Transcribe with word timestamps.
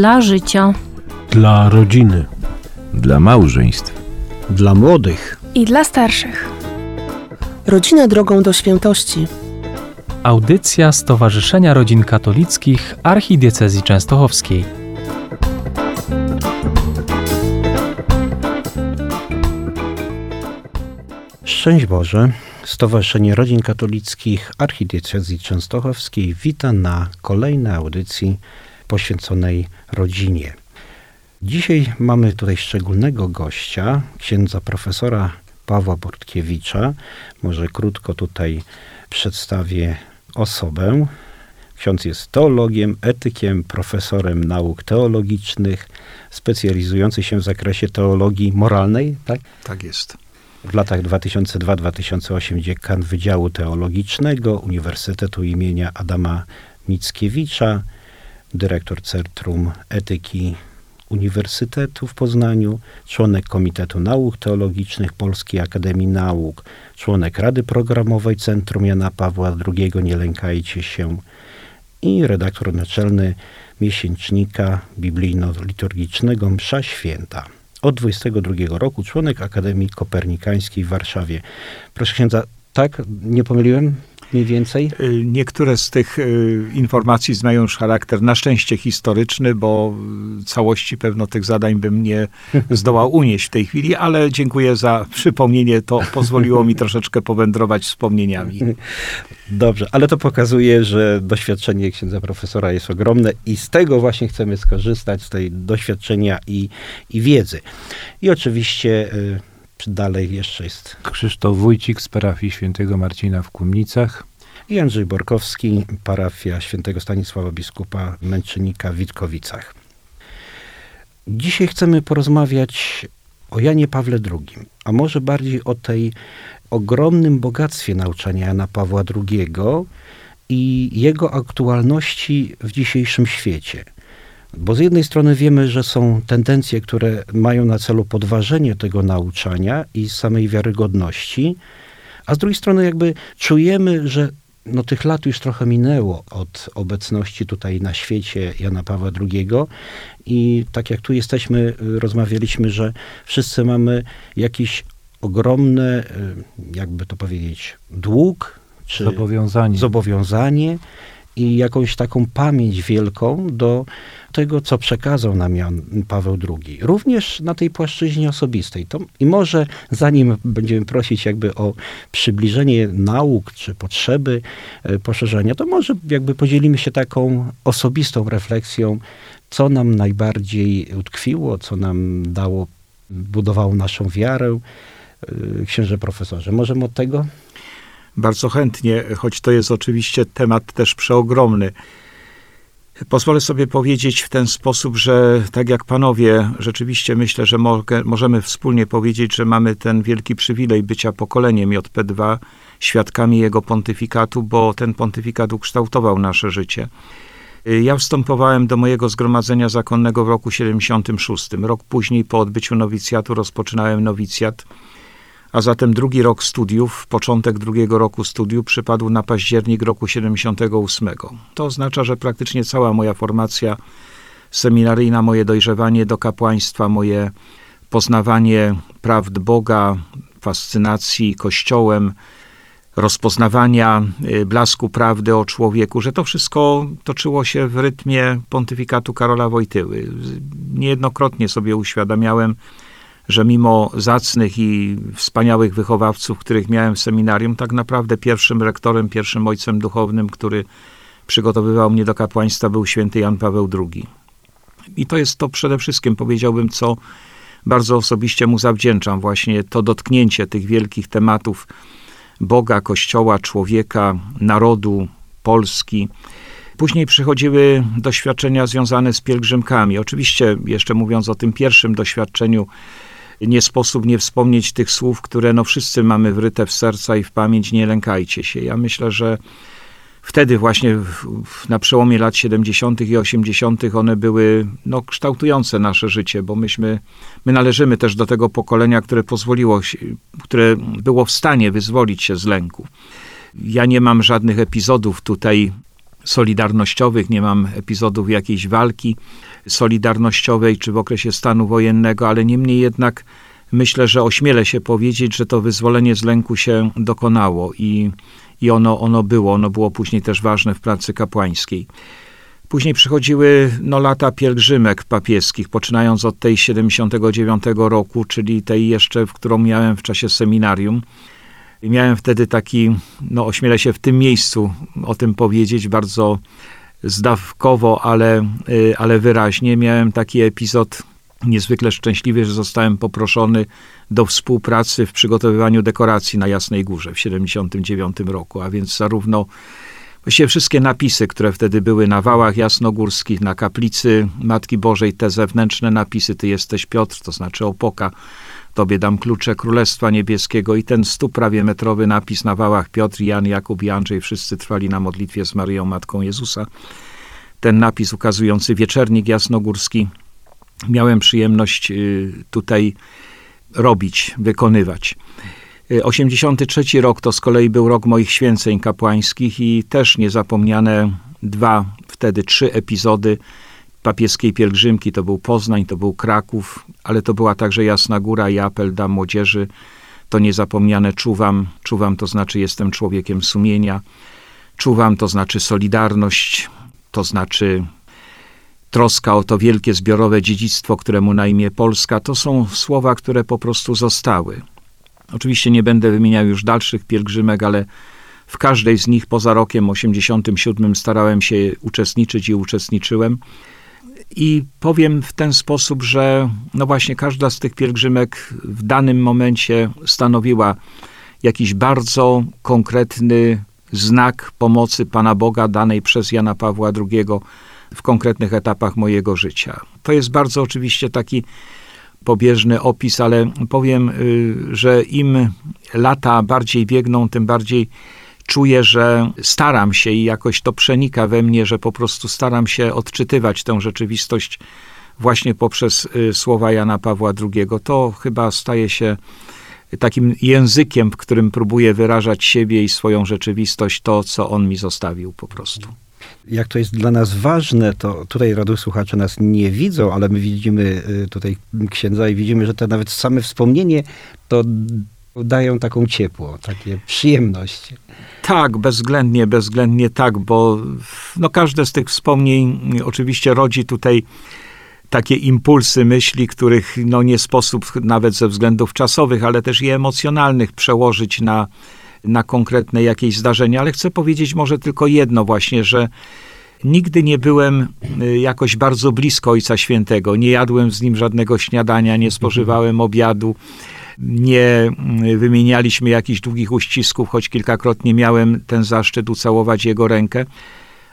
Dla 0.00 0.20
życia. 0.20 0.74
Dla 1.30 1.68
rodziny. 1.68 2.24
Dla 2.94 3.20
małżeństw. 3.20 4.02
Dla 4.50 4.74
młodych. 4.74 5.40
I 5.54 5.64
dla 5.64 5.84
starszych. 5.84 6.48
Rodzina 7.66 8.08
drogą 8.08 8.42
do 8.42 8.52
świętości. 8.52 9.26
Audycja 10.22 10.92
Stowarzyszenia 10.92 11.74
Rodzin 11.74 12.04
Katolickich 12.04 12.96
Archidiecezji 13.02 13.82
Częstochowskiej. 13.82 14.64
Szczęść 21.44 21.86
Boże. 21.86 22.32
Stowarzyszenie 22.64 23.34
Rodzin 23.34 23.60
Katolickich 23.60 24.52
Archidiecezji 24.58 25.38
Częstochowskiej 25.38 26.34
wita 26.34 26.72
na 26.72 27.08
kolejnej 27.22 27.74
audycji 27.74 28.38
poświęconej 28.90 29.66
rodzinie. 29.92 30.54
Dzisiaj 31.42 31.92
mamy 31.98 32.32
tutaj 32.32 32.56
szczególnego 32.56 33.28
gościa, 33.28 34.02
księdza 34.18 34.60
profesora 34.60 35.32
Pawła 35.66 35.96
Bortkiewicza. 35.96 36.94
Może 37.42 37.66
krótko 37.68 38.14
tutaj 38.14 38.62
przedstawię 39.10 39.96
osobę. 40.34 41.06
Ksiądz 41.76 42.04
jest 42.04 42.32
teologiem, 42.32 42.96
etykiem, 43.02 43.64
profesorem 43.64 44.44
nauk 44.44 44.82
teologicznych, 44.82 45.88
specjalizujący 46.30 47.22
się 47.22 47.36
w 47.38 47.42
zakresie 47.42 47.88
teologii 47.88 48.52
moralnej, 48.52 49.16
tak? 49.24 49.40
Tak 49.64 49.82
jest. 49.82 50.16
W 50.64 50.74
latach 50.74 51.02
2002-2008 51.02 52.60
dziekan 52.60 53.02
Wydziału 53.02 53.50
Teologicznego 53.50 54.58
Uniwersytetu 54.58 55.42
imienia 55.44 55.90
Adama 55.94 56.44
Mickiewicza, 56.88 57.82
dyrektor 58.54 59.02
Centrum 59.02 59.70
Etyki 59.88 60.54
Uniwersytetu 61.08 62.06
w 62.06 62.14
Poznaniu, 62.14 62.80
członek 63.06 63.48
Komitetu 63.48 64.00
Nauk 64.00 64.36
Teologicznych 64.36 65.12
Polskiej 65.12 65.60
Akademii 65.60 66.06
Nauk, 66.06 66.64
członek 66.96 67.38
Rady 67.38 67.62
Programowej 67.62 68.36
Centrum 68.36 68.86
Jana 68.86 69.10
Pawła 69.10 69.56
II 69.66 69.92
Nie 70.02 70.16
lękajcie 70.16 70.82
się 70.82 71.16
i 72.02 72.26
redaktor 72.26 72.74
naczelny 72.74 73.34
miesięcznika 73.80 74.80
biblijno-liturgicznego 74.98 76.50
Msza 76.50 76.82
Święta. 76.82 77.46
Od 77.82 77.94
22 77.94 78.78
roku 78.78 79.02
członek 79.04 79.42
Akademii 79.42 79.88
Kopernikańskiej 79.88 80.84
w 80.84 80.88
Warszawie. 80.88 81.40
Proszę 81.94 82.14
księdza, 82.14 82.42
tak? 82.72 83.02
Nie 83.22 83.44
pomyliłem? 83.44 83.94
Mniej 84.32 84.44
więcej? 84.44 84.90
Y, 85.00 85.22
Niektóre 85.24 85.76
z 85.76 85.90
tych 85.90 86.18
y, 86.18 86.64
informacji 86.74 87.34
mają 87.42 87.62
już 87.62 87.76
charakter 87.76 88.22
na 88.22 88.34
szczęście 88.34 88.76
historyczny, 88.76 89.54
bo 89.54 89.94
całości 90.46 90.98
pewno 90.98 91.26
tych 91.26 91.44
zadań 91.44 91.74
bym 91.74 92.02
nie 92.02 92.28
zdołał 92.70 93.12
unieść 93.12 93.46
w 93.46 93.50
tej 93.50 93.66
chwili, 93.66 93.94
ale 93.94 94.30
dziękuję 94.30 94.76
za 94.76 95.06
przypomnienie. 95.14 95.82
To 95.82 96.00
pozwoliło 96.14 96.64
mi 96.64 96.74
troszeczkę 96.74 97.22
powędrować 97.22 97.82
wspomnieniami. 97.82 98.60
Dobrze, 99.50 99.86
ale 99.92 100.08
to 100.08 100.16
pokazuje, 100.16 100.84
że 100.84 101.20
doświadczenie 101.22 101.90
księdza 101.90 102.20
profesora 102.20 102.72
jest 102.72 102.90
ogromne 102.90 103.32
i 103.46 103.56
z 103.56 103.70
tego 103.70 104.00
właśnie 104.00 104.28
chcemy 104.28 104.56
skorzystać, 104.56 105.22
z 105.22 105.30
tej 105.30 105.50
doświadczenia 105.50 106.38
i, 106.46 106.68
i 107.10 107.20
wiedzy. 107.20 107.60
I 108.22 108.30
oczywiście 108.30 109.14
y, 109.14 109.49
dalej 109.88 110.32
jeszcze 110.32 110.64
jest 110.64 110.96
Krzysztof 111.12 111.58
Wójcik 111.58 112.00
z 112.00 112.08
parafii 112.08 112.52
świętego 112.52 112.96
Marcina 112.96 113.42
w 113.42 113.50
Kumnicach. 113.50 114.24
i 114.68 114.80
Andrzej 114.80 115.06
Borkowski, 115.06 115.86
parafia 116.04 116.60
świętego 116.60 117.00
Stanisława 117.00 117.52
Biskupa 117.52 118.16
Męczennika 118.22 118.92
w 118.92 118.94
Witkowicach. 118.94 119.74
Dzisiaj 121.28 121.66
chcemy 121.66 122.02
porozmawiać 122.02 123.06
o 123.50 123.60
Janie 123.60 123.88
Pawle 123.88 124.18
II, 124.30 124.66
a 124.84 124.92
może 124.92 125.20
bardziej 125.20 125.64
o 125.64 125.74
tej 125.74 126.12
ogromnym 126.70 127.40
bogactwie 127.40 127.94
nauczania 127.94 128.46
Jana 128.46 128.66
Pawła 128.66 129.02
II 129.16 129.46
i 130.48 130.90
jego 131.00 131.34
aktualności 131.34 132.56
w 132.60 132.72
dzisiejszym 132.72 133.26
świecie. 133.26 133.84
Bo 134.56 134.74
z 134.74 134.78
jednej 134.78 135.04
strony 135.04 135.34
wiemy, 135.34 135.68
że 135.68 135.82
są 135.82 136.20
tendencje, 136.26 136.80
które 136.80 137.24
mają 137.32 137.64
na 137.64 137.78
celu 137.78 138.04
podważenie 138.04 138.74
tego 138.74 139.02
nauczania 139.02 139.84
i 139.94 140.08
samej 140.08 140.48
wiarygodności, 140.48 141.56
a 142.26 142.34
z 142.34 142.38
drugiej 142.38 142.54
strony 142.54 142.84
jakby 142.84 143.14
czujemy, 143.38 144.08
że 144.08 144.28
no, 144.66 144.82
tych 144.82 145.04
lat 145.04 145.26
już 145.26 145.40
trochę 145.40 145.66
minęło 145.66 146.24
od 146.30 146.70
obecności 146.74 147.46
tutaj 147.46 147.80
na 147.80 147.94
świecie 147.94 148.54
Jana 148.60 148.82
Pawła 148.82 149.10
II 149.20 149.48
i 150.26 150.64
tak 150.72 150.90
jak 150.90 151.00
tu 151.00 151.12
jesteśmy, 151.12 151.74
rozmawialiśmy, 151.78 152.70
że 152.70 152.92
wszyscy 153.24 153.64
mamy 153.64 154.02
jakiś 154.36 154.84
ogromny, 155.20 156.04
jakby 156.74 157.06
to 157.06 157.16
powiedzieć, 157.16 157.76
dług, 157.90 158.60
czy 158.86 159.04
Zobowiązanie. 159.04 159.78
zobowiązanie 159.78 160.78
i 161.36 161.56
jakąś 161.56 161.96
taką 161.96 162.26
pamięć 162.34 162.82
wielką 162.82 163.46
do 163.52 163.84
tego, 164.32 164.60
co 164.60 164.78
przekazał 164.78 165.36
nam 165.36 165.56
Jan 165.56 165.82
Paweł 166.08 166.38
II. 166.48 166.78
Również 166.82 167.40
na 167.40 167.54
tej 167.54 167.70
płaszczyźnie 167.70 168.28
osobistej. 168.28 168.86
To, 168.86 168.98
I 169.20 169.26
może 169.26 169.66
zanim 169.90 170.36
będziemy 170.44 170.86
prosić 170.86 171.26
jakby 171.26 171.54
o 171.54 171.74
przybliżenie 172.12 172.88
nauk 172.88 173.52
czy 173.52 173.74
potrzeby 173.74 174.42
e, 174.82 174.98
poszerzenia, 174.98 175.54
to 175.54 175.66
może 175.66 175.94
jakby 176.10 176.34
podzielimy 176.34 176.78
się 176.78 176.90
taką 176.90 177.52
osobistą 177.64 178.28
refleksją, 178.28 178.98
co 179.50 179.68
nam 179.68 179.94
najbardziej 179.94 180.86
utkwiło, 180.98 181.58
co 181.58 181.76
nam 181.76 182.22
dało, 182.32 182.66
budowało 183.10 183.74
naszą 183.74 184.08
wiarę. 184.08 184.58
E, 185.62 185.66
Księże 185.66 185.98
profesorze, 185.98 186.52
możemy 186.52 186.84
od 186.84 186.94
tego? 186.94 187.26
Bardzo 188.20 188.48
chętnie, 188.48 189.04
choć 189.16 189.40
to 189.40 189.50
jest 189.50 189.70
oczywiście 189.70 190.24
temat 190.24 190.72
też 190.72 190.94
przeogromny. 190.94 191.72
Pozwolę 193.08 193.40
sobie 193.40 193.66
powiedzieć 193.66 194.20
w 194.20 194.28
ten 194.28 194.46
sposób, 194.46 194.96
że 194.96 195.42
tak 195.52 195.68
jak 195.68 195.84
panowie, 195.84 196.50
rzeczywiście 196.58 197.16
myślę, 197.16 197.46
że 197.46 197.58
mogę, 197.58 198.04
możemy 198.04 198.42
wspólnie 198.42 198.86
powiedzieć, 198.86 199.34
że 199.34 199.44
mamy 199.44 199.76
ten 199.76 200.02
wielki 200.02 200.36
przywilej 200.36 200.82
bycia 200.82 201.12
pokoleniem 201.12 201.70
JP2, 201.70 202.38
świadkami 202.80 203.38
jego 203.38 203.62
pontyfikatu, 203.62 204.42
bo 204.42 204.74
ten 204.74 204.94
pontyfikat 204.94 205.52
ukształtował 205.52 206.18
nasze 206.18 206.50
życie. 206.50 206.88
Ja 207.82 207.96
wstępowałem 207.96 208.66
do 208.66 208.76
mojego 208.76 209.08
zgromadzenia 209.08 209.68
zakonnego 209.68 210.24
w 210.24 210.28
roku 210.28 210.50
76. 210.50 211.50
Rok 211.52 211.84
później, 211.84 212.24
po 212.24 212.38
odbyciu 212.38 212.74
nowicjatu, 212.74 213.34
rozpoczynałem 213.34 214.04
nowicjat 214.04 214.64
a 215.52 215.60
zatem 215.60 215.94
drugi 215.94 216.22
rok 216.22 216.44
studiów, 216.44 217.06
początek 217.06 217.58
drugiego 217.58 217.98
roku 217.98 218.24
studiów 218.24 218.64
przypadł 218.64 219.10
na 219.10 219.22
październik 219.22 219.82
roku 219.82 220.06
78. 220.06 221.08
To 221.54 221.64
oznacza, 221.64 222.04
że 222.04 222.16
praktycznie 222.16 222.64
cała 222.64 222.92
moja 222.92 223.14
formacja 223.14 223.76
seminaryjna, 224.50 225.22
moje 225.22 225.44
dojrzewanie 225.44 226.06
do 226.06 226.18
kapłaństwa, 226.18 226.88
moje 226.88 227.30
poznawanie 227.90 228.74
prawd 229.00 229.40
Boga, 229.40 229.96
fascynacji 230.40 231.34
Kościołem, 231.34 232.12
rozpoznawania 232.96 234.02
y, 234.24 234.46
blasku 234.46 234.88
prawdy 234.88 235.36
o 235.36 235.44
człowieku, 235.44 236.00
że 236.00 236.12
to 236.12 236.24
wszystko 236.24 236.86
toczyło 237.04 237.44
się 237.44 237.68
w 237.68 237.76
rytmie 237.76 238.40
pontyfikatu 238.48 239.14
Karola 239.14 239.48
Wojtyły. 239.48 240.08
Niejednokrotnie 240.74 241.48
sobie 241.48 241.76
uświadamiałem, 241.76 242.56
że 243.30 243.44
mimo 243.44 243.90
zacnych 243.94 244.58
i 244.58 244.96
wspaniałych 245.14 245.74
wychowawców, 245.74 246.38
których 246.38 246.68
miałem 246.68 246.94
w 246.94 246.98
seminarium, 246.98 247.56
tak 247.56 247.72
naprawdę 247.72 248.16
pierwszym 248.16 248.62
rektorem, 248.62 249.08
pierwszym 249.08 249.46
ojcem 249.46 249.78
duchownym, 249.78 250.30
który 250.30 250.64
przygotowywał 251.26 251.90
mnie 251.90 252.04
do 252.04 252.14
kapłaństwa, 252.14 252.68
był 252.68 252.86
święty 252.86 253.18
Jan 253.18 253.38
Paweł 253.38 253.68
II. 253.74 254.06
I 254.96 255.06
to 255.06 255.16
jest 255.16 255.36
to 255.36 255.48
przede 255.48 255.78
wszystkim, 255.78 256.16
powiedziałbym, 256.16 256.68
co 256.68 256.96
bardzo 257.66 257.96
osobiście 257.96 258.46
mu 258.46 258.58
zawdzięczam, 258.58 259.20
właśnie 259.20 259.64
to 259.64 259.82
dotknięcie 259.82 260.46
tych 260.46 260.66
wielkich 260.66 261.08
tematów 261.08 261.66
Boga, 262.40 262.80
Kościoła, 262.80 263.38
człowieka, 263.38 264.18
narodu, 264.40 265.08
Polski. 265.42 266.08
Później 266.76 267.06
przychodziły 267.06 267.84
doświadczenia 267.98 268.66
związane 268.66 269.12
z 269.12 269.20
pielgrzymkami. 269.20 269.98
Oczywiście, 269.98 270.56
jeszcze 270.66 270.94
mówiąc 270.94 271.28
o 271.28 271.34
tym 271.34 271.52
pierwszym 271.52 271.94
doświadczeniu, 271.94 272.66
nie 273.40 273.62
sposób 273.62 274.06
nie 274.06 274.18
wspomnieć 274.18 274.72
tych 274.72 274.90
słów, 274.90 275.22
które 275.22 275.52
no 275.52 275.64
wszyscy 275.64 276.02
mamy 276.02 276.32
wryte 276.32 276.66
w 276.66 276.72
serca 276.72 277.16
i 277.16 277.22
w 277.22 277.32
pamięć, 277.32 277.72
nie 277.72 277.86
lękajcie 277.86 278.44
się. 278.44 278.60
Ja 278.60 278.76
myślę, 278.76 279.10
że 279.10 279.38
wtedy 280.22 280.58
właśnie 280.58 280.98
na 281.68 281.78
przełomie 281.78 282.18
lat 282.18 282.36
70. 282.36 283.00
i 283.00 283.16
80. 283.16 283.82
one 283.94 284.16
były 284.16 284.66
no, 284.86 285.02
kształtujące 285.02 285.78
nasze 285.78 286.08
życie, 286.08 286.42
bo 286.42 286.56
myśmy, 286.56 287.00
my 287.44 287.52
należymy 287.52 287.96
też 287.96 288.14
do 288.14 288.26
tego 288.26 288.48
pokolenia, 288.48 289.00
które 289.00 289.24
pozwoliło, 289.24 289.82
się, 289.82 289.98
które 290.42 290.76
było 290.76 291.24
w 291.24 291.30
stanie 291.30 291.70
wyzwolić 291.70 292.22
się 292.22 292.36
z 292.36 292.46
lęku. 292.46 292.86
Ja 293.64 293.86
nie 293.86 294.00
mam 294.00 294.22
żadnych 294.22 294.58
epizodów 294.58 295.20
tutaj 295.20 295.72
solidarnościowych, 296.30 297.30
nie 297.30 297.42
mam 297.42 297.68
epizodów 297.76 298.30
jakiejś 298.30 298.68
walki 298.68 299.16
solidarnościowej 299.68 300.78
czy 300.78 300.92
w 300.92 300.96
okresie 300.96 301.32
stanu 301.32 301.66
wojennego, 301.66 302.28
ale 302.28 302.44
niemniej 302.44 302.80
jednak 302.80 303.24
myślę, 303.72 304.08
że 304.08 304.22
ośmielę 304.22 304.66
się 304.66 304.80
powiedzieć, 304.80 305.36
że 305.36 305.46
to 305.46 305.60
wyzwolenie 305.60 306.14
z 306.14 306.24
lęku 306.24 306.56
się 306.56 306.90
dokonało 306.96 307.72
i, 307.78 308.10
i 308.60 308.70
ono, 308.70 309.00
ono 309.00 309.22
było. 309.22 309.52
Ono 309.52 309.70
było 309.70 309.90
później 309.90 310.22
też 310.22 310.42
ważne 310.42 310.74
w 310.74 310.80
pracy 310.80 311.14
kapłańskiej. 311.14 311.86
Później 312.68 312.94
przychodziły 312.94 313.70
no, 313.82 313.98
lata 313.98 314.32
pielgrzymek 314.32 315.04
papieskich, 315.04 315.68
poczynając 315.68 316.24
od 316.24 316.38
tej 316.38 316.56
79 316.56 317.64
roku, 317.76 318.24
czyli 318.24 318.62
tej 318.62 318.88
jeszcze, 318.88 319.26
w 319.26 319.32
którą 319.32 319.58
miałem 319.58 319.96
w 319.96 320.02
czasie 320.02 320.28
seminarium. 320.28 321.02
I 321.82 321.90
miałem 321.90 322.16
wtedy 322.16 322.46
taki, 322.46 322.96
no 323.30 323.46
ośmielę 323.46 323.78
się 323.78 323.92
w 323.92 323.98
tym 323.98 324.18
miejscu 324.18 324.74
o 325.02 325.14
tym 325.14 325.34
powiedzieć, 325.34 325.88
bardzo 325.88 326.38
zdawkowo, 327.02 328.04
ale, 328.04 328.46
y, 328.68 328.94
ale 328.98 329.18
wyraźnie. 329.18 329.76
Miałem 329.76 330.12
taki 330.12 330.40
epizod 330.40 331.02
niezwykle 331.46 331.92
szczęśliwy, 331.92 332.44
że 332.44 332.52
zostałem 332.52 332.98
poproszony 332.98 333.66
do 334.10 334.26
współpracy 334.26 335.06
w 335.06 335.12
przygotowywaniu 335.12 335.82
dekoracji 335.82 336.38
na 336.38 336.48
Jasnej 336.48 336.84
Górze 336.84 337.14
w 337.14 337.20
79 337.20 338.16
roku, 338.26 338.60
a 338.60 338.70
więc 338.70 338.96
zarówno 338.96 339.46
Właściwie 340.24 340.46
wszystkie 340.46 340.80
napisy, 340.80 341.26
które 341.26 341.52
wtedy 341.52 341.80
były 341.82 342.06
na 342.06 342.22
wałach 342.22 342.56
jasnogórskich, 342.56 343.40
na 343.40 343.54
kaplicy 343.54 344.28
Matki 344.42 344.78
Bożej, 344.78 345.12
te 345.12 345.30
zewnętrzne 345.30 345.90
napisy, 345.90 346.34
Ty 346.34 346.48
jesteś 346.48 346.86
Piotr, 346.86 347.20
to 347.22 347.32
znaczy 347.32 347.66
opoka, 347.66 348.10
Tobie 348.74 348.98
dam 348.98 349.18
klucze 349.18 349.54
Królestwa 349.54 350.10
Niebieskiego 350.10 350.76
i 350.76 350.84
ten 350.84 351.04
stu 351.04 351.28
prawie 351.28 351.64
metrowy 351.64 352.06
napis 352.06 352.44
na 352.44 352.54
wałach 352.54 352.88
Piotr, 352.88 353.20
Jan, 353.20 353.46
Jakub 353.46 353.82
i 353.82 353.90
Andrzej, 353.90 354.20
wszyscy 354.20 354.56
trwali 354.56 354.88
na 354.88 355.00
modlitwie 355.00 355.46
z 355.46 355.54
Maryją, 355.54 355.84
Matką 355.84 356.20
Jezusa. 356.20 356.66
Ten 357.60 357.78
napis 357.78 358.12
ukazujący 358.12 358.74
wieczernik 358.74 359.28
jasnogórski 359.28 360.08
miałem 360.88 361.18
przyjemność 361.18 361.90
y, 361.90 362.32
tutaj 362.50 362.94
robić, 363.74 364.34
wykonywać. 364.38 365.16
83 366.02 367.00
rok 367.00 367.20
to 367.20 367.32
z 367.32 367.40
kolei 367.40 367.70
był 367.70 367.88
rok 367.88 368.06
moich 368.06 368.30
święceń 368.30 368.80
kapłańskich 368.80 369.60
i 369.60 369.84
też 369.84 370.18
niezapomniane 370.18 371.10
dwa, 371.42 371.84
wtedy 372.08 372.42
trzy 372.42 372.72
epizody 372.72 373.38
papieskiej 374.02 374.52
pielgrzymki. 374.52 375.12
To 375.12 375.22
był 375.22 375.38
Poznań, 375.38 375.86
to 375.86 375.96
był 375.96 376.14
Kraków, 376.14 376.86
ale 377.04 377.22
to 377.22 377.34
była 377.34 377.54
także 377.54 377.84
Jasna 377.84 378.20
Góra 378.20 378.50
i 378.50 378.58
apel 378.58 378.94
dla 378.94 379.08
młodzieży. 379.08 379.68
To 380.28 380.38
niezapomniane 380.38 381.12
czuwam. 381.12 381.66
Czuwam 381.82 382.16
to 382.16 382.26
znaczy 382.26 382.60
jestem 382.60 382.90
człowiekiem 382.90 383.42
sumienia. 383.42 384.00
Czuwam 384.76 385.16
to 385.16 385.28
znaczy 385.28 385.60
solidarność, 385.60 386.70
to 387.10 387.24
znaczy 387.24 387.84
troska 388.90 389.36
o 389.36 389.44
to 389.44 389.58
wielkie 389.58 389.94
zbiorowe 389.94 390.42
dziedzictwo, 390.42 390.96
któremu 390.96 391.34
na 391.34 391.46
imię 391.46 391.70
Polska. 391.70 392.20
To 392.20 392.34
są 392.34 392.66
słowa, 392.66 393.14
które 393.14 393.44
po 393.44 393.58
prostu 393.58 393.94
zostały. 393.94 394.62
Oczywiście 395.32 395.70
nie 395.70 395.82
będę 395.82 396.10
wymieniał 396.10 396.46
już 396.46 396.64
dalszych 396.64 397.04
pielgrzymek, 397.04 397.62
ale 397.62 397.84
w 398.46 398.58
każdej 398.58 398.98
z 398.98 399.06
nich 399.06 399.26
poza 399.26 399.54
rokiem 399.54 399.90
87 399.90 400.96
starałem 400.96 401.42
się 401.42 401.56
uczestniczyć 401.80 402.48
i 402.48 402.54
uczestniczyłem. 402.54 403.38
I 404.36 404.64
powiem 404.80 405.22
w 405.22 405.32
ten 405.32 405.52
sposób, 405.52 406.02
że 406.02 406.50
no 406.74 406.86
właśnie 406.86 407.16
każda 407.16 407.50
z 407.50 407.58
tych 407.58 407.74
pielgrzymek 407.74 408.54
w 408.64 408.82
danym 408.82 409.22
momencie 409.22 409.90
stanowiła 410.06 410.74
jakiś 411.42 411.74
bardzo 411.74 412.44
konkretny 412.62 413.64
znak 413.92 414.52
pomocy 414.58 415.06
Pana 415.06 415.34
Boga 415.34 415.68
danej 415.68 416.02
przez 416.02 416.32
Jana 416.32 416.54
Pawła 416.54 416.92
II 417.10 417.24
w 417.94 418.02
konkretnych 418.02 418.54
etapach 418.54 418.96
mojego 418.96 419.36
życia. 419.36 419.80
To 420.02 420.12
jest 420.12 420.30
bardzo 420.30 420.62
oczywiście 420.62 421.10
taki 421.10 421.44
pobieżny 422.24 422.80
opis, 422.80 423.20
ale 423.20 423.50
powiem, 423.68 424.08
y, 424.08 424.76
że 424.76 425.02
im 425.02 425.50
lata 425.94 426.42
bardziej 426.42 426.86
biegną, 426.86 427.28
tym 427.28 427.46
bardziej 427.46 427.88
czuję, 428.50 428.84
że 428.84 429.30
staram 429.42 429.92
się 429.92 430.10
i 430.10 430.24
jakoś 430.24 430.60
to 430.60 430.72
przenika 430.72 431.26
we 431.26 431.42
mnie, 431.42 431.66
że 431.66 431.78
po 431.78 431.92
prostu 431.92 432.28
staram 432.28 432.66
się 432.66 432.94
odczytywać 432.94 433.62
tę 433.62 433.80
rzeczywistość 433.80 434.58
właśnie 435.18 435.54
poprzez 435.54 436.08
y, 436.16 436.34
słowa 436.34 436.72
Jana 436.72 436.98
Pawła 436.98 437.32
II. 437.40 437.66
To 437.84 438.12
chyba 438.20 438.50
staje 438.50 438.88
się 438.88 439.16
takim 439.98 440.34
językiem, 440.42 441.10
w 441.10 441.16
którym 441.16 441.50
próbuję 441.50 441.94
wyrażać 441.94 442.44
siebie 442.44 442.84
i 442.84 442.88
swoją 442.88 443.24
rzeczywistość, 443.24 444.00
to 444.00 444.24
co 444.24 444.50
on 444.50 444.68
mi 444.68 444.76
zostawił 444.76 445.32
po 445.32 445.48
prostu 445.48 445.88
jak 446.48 446.68
to 446.68 446.78
jest 446.78 446.96
dla 446.96 447.10
nas 447.10 447.34
ważne, 447.34 447.94
to 447.94 448.24
tutaj 448.28 448.54
słuchacze 448.76 449.16
nas 449.16 449.36
nie 449.40 449.70
widzą, 449.70 450.12
ale 450.12 450.28
my 450.28 450.40
widzimy 450.40 451.02
y, 451.08 451.28
tutaj 451.30 451.56
księdza 451.90 452.28
i 452.28 452.34
widzimy, 452.34 452.66
że 452.66 452.74
to 452.74 452.86
nawet 452.86 453.10
same 453.10 453.40
wspomnienie 453.40 454.02
to 454.48 454.62
dają 455.44 455.78
taką 455.78 456.06
ciepło, 456.06 456.58
takie 456.62 456.98
przyjemność. 457.06 457.94
Tak, 458.42 458.78
bezwzględnie, 458.78 459.46
bezwzględnie 459.46 460.10
tak, 460.10 460.38
bo 460.38 460.78
no, 461.36 461.50
każde 461.50 461.86
z 461.86 461.92
tych 461.92 462.08
wspomnień 462.08 462.80
oczywiście 463.04 463.54
rodzi 463.54 463.84
tutaj 463.84 464.22
takie 465.10 465.34
impulsy 465.34 466.04
myśli, 466.04 466.46
których 466.46 466.96
no, 467.06 467.22
nie 467.22 467.38
sposób 467.38 467.92
nawet 468.04 468.34
ze 468.34 468.48
względów 468.48 468.92
czasowych, 468.92 469.44
ale 469.44 469.62
też 469.62 469.82
i 469.82 469.88
emocjonalnych 469.88 470.72
przełożyć 470.72 471.40
na, 471.40 471.66
na 472.24 472.42
konkretne 472.42 473.02
jakieś 473.02 473.36
zdarzenia, 473.36 473.80
ale 473.80 473.92
chcę 473.92 474.10
powiedzieć 474.10 474.54
może 474.54 474.78
tylko 474.78 475.06
jedno 475.06 475.44
właśnie, 475.44 475.84
że 475.84 476.08
nigdy 476.84 477.22
nie 477.22 477.38
byłem 477.38 477.88
y, 478.22 478.38
jakoś 478.38 478.76
bardzo 478.76 479.12
blisko 479.12 479.50
Ojca 479.50 479.76
Świętego. 479.76 480.36
Nie 480.36 480.50
jadłem 480.50 480.90
z 480.90 481.02
nim 481.02 481.16
żadnego 481.16 481.58
śniadania, 481.58 482.16
nie 482.16 482.30
spożywałem 482.30 483.00
obiadu, 483.00 483.54
nie 484.20 484.90
y, 485.24 485.38
wymienialiśmy 485.38 486.10
jakichś 486.10 486.40
długich 486.40 486.72
uścisków, 486.72 487.28
choć 487.28 487.48
kilkakrotnie 487.48 488.14
miałem 488.14 488.60
ten 488.66 488.84
zaszczyt 488.84 489.30
ucałować 489.30 489.84
jego 489.84 490.08
rękę. 490.08 490.46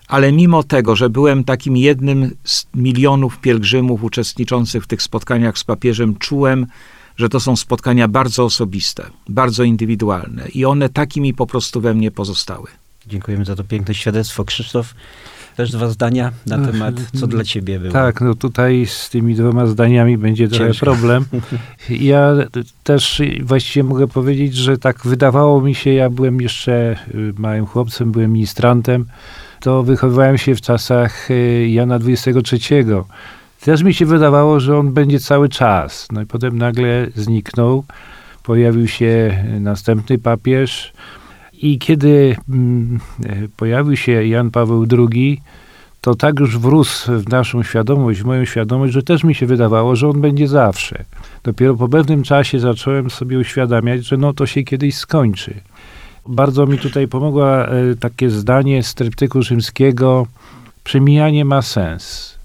Ale 0.07 0.31
mimo 0.31 0.63
tego, 0.63 0.95
że 0.95 1.09
byłem 1.09 1.44
takim 1.44 1.77
jednym 1.77 2.31
z 2.44 2.65
milionów 2.75 3.39
pielgrzymów 3.39 4.04
uczestniczących 4.04 4.83
w 4.83 4.88
tych 4.88 5.01
spotkaniach 5.01 5.57
z 5.57 5.63
papieżem, 5.63 6.15
czułem, 6.15 6.68
że 7.18 7.30
to 7.30 7.39
są 7.39 7.56
spotkania 7.56 8.07
bardzo 8.07 8.44
osobiste, 8.44 9.10
bardzo 9.30 9.63
indywidualne 9.63 10.48
i 10.48 10.65
one 10.65 10.89
takimi 10.89 11.33
po 11.33 11.48
prostu 11.48 11.81
we 11.81 11.94
mnie 11.94 12.12
pozostały. 12.12 12.68
Dziękujemy 13.07 13.45
za 13.45 13.56
to 13.56 13.63
piękne 13.63 13.95
świadectwo. 13.95 14.46
Krzysztof, 14.46 14.93
też 15.57 15.71
dwa 15.71 15.89
zdania 15.89 16.31
na 16.45 16.67
temat, 16.67 16.95
co 17.19 17.27
dla 17.27 17.43
ciebie 17.43 17.79
było. 17.79 17.93
Tak, 17.93 18.21
no 18.21 18.33
tutaj 18.33 18.85
z 18.85 19.09
tymi 19.09 19.35
dwoma 19.35 19.67
zdaniami 19.67 20.17
będzie 20.17 20.47
trochę 20.47 20.65
Ciężko. 20.65 20.85
problem. 20.85 21.25
Ja 21.89 22.35
też 22.83 23.21
właściwie 23.43 23.83
mogę 23.83 24.07
powiedzieć, 24.07 24.55
że 24.55 24.77
tak 24.77 24.99
wydawało 25.03 25.61
mi 25.61 25.75
się, 25.75 25.93
ja 25.93 26.09
byłem 26.09 26.41
jeszcze 26.41 26.95
y, 27.15 27.33
małym 27.37 27.65
chłopcem, 27.65 28.11
byłem 28.11 28.31
ministrantem, 28.31 29.05
to 29.59 29.83
wychowywałem 29.83 30.37
się 30.37 30.55
w 30.55 30.61
czasach 30.61 31.31
y, 31.31 31.67
Jana 31.69 31.95
XXIII 31.95 32.83
też 33.61 33.83
mi 33.83 33.93
się 33.93 34.05
wydawało, 34.05 34.59
że 34.59 34.77
on 34.77 34.93
będzie 34.93 35.19
cały 35.19 35.49
czas. 35.49 36.07
No 36.11 36.21
i 36.21 36.25
potem 36.25 36.57
nagle 36.57 37.07
zniknął. 37.15 37.83
Pojawił 38.43 38.87
się 38.87 39.43
następny 39.59 40.17
papież. 40.17 40.93
I 41.61 41.79
kiedy 41.79 42.35
mm, 42.49 42.99
pojawił 43.57 43.97
się 43.97 44.27
Jan 44.27 44.51
Paweł 44.51 44.85
II, 44.91 45.41
to 46.01 46.15
tak 46.15 46.39
już 46.39 46.57
wrósł 46.57 47.11
w 47.11 47.29
naszą 47.29 47.63
świadomość, 47.63 48.21
w 48.21 48.25
moją 48.25 48.45
świadomość, 48.45 48.93
że 48.93 49.03
też 49.03 49.23
mi 49.23 49.35
się 49.35 49.45
wydawało, 49.45 49.95
że 49.95 50.09
on 50.09 50.21
będzie 50.21 50.47
zawsze. 50.47 51.03
Dopiero 51.43 51.75
po 51.75 51.89
pewnym 51.89 52.23
czasie 52.23 52.59
zacząłem 52.59 53.09
sobie 53.09 53.39
uświadamiać, 53.39 54.05
że 54.05 54.17
no 54.17 54.33
to 54.33 54.45
się 54.45 54.63
kiedyś 54.63 54.95
skończy. 54.95 55.53
Bardzo 56.27 56.65
mi 56.65 56.77
tutaj 56.77 57.07
pomogło 57.07 57.67
e, 57.67 57.95
takie 57.99 58.29
zdanie 58.29 58.83
z 58.83 58.93
tryptyku 58.93 59.41
rzymskiego: 59.41 60.27
Przemijanie 60.83 61.45
ma 61.45 61.61
sens. 61.61 62.37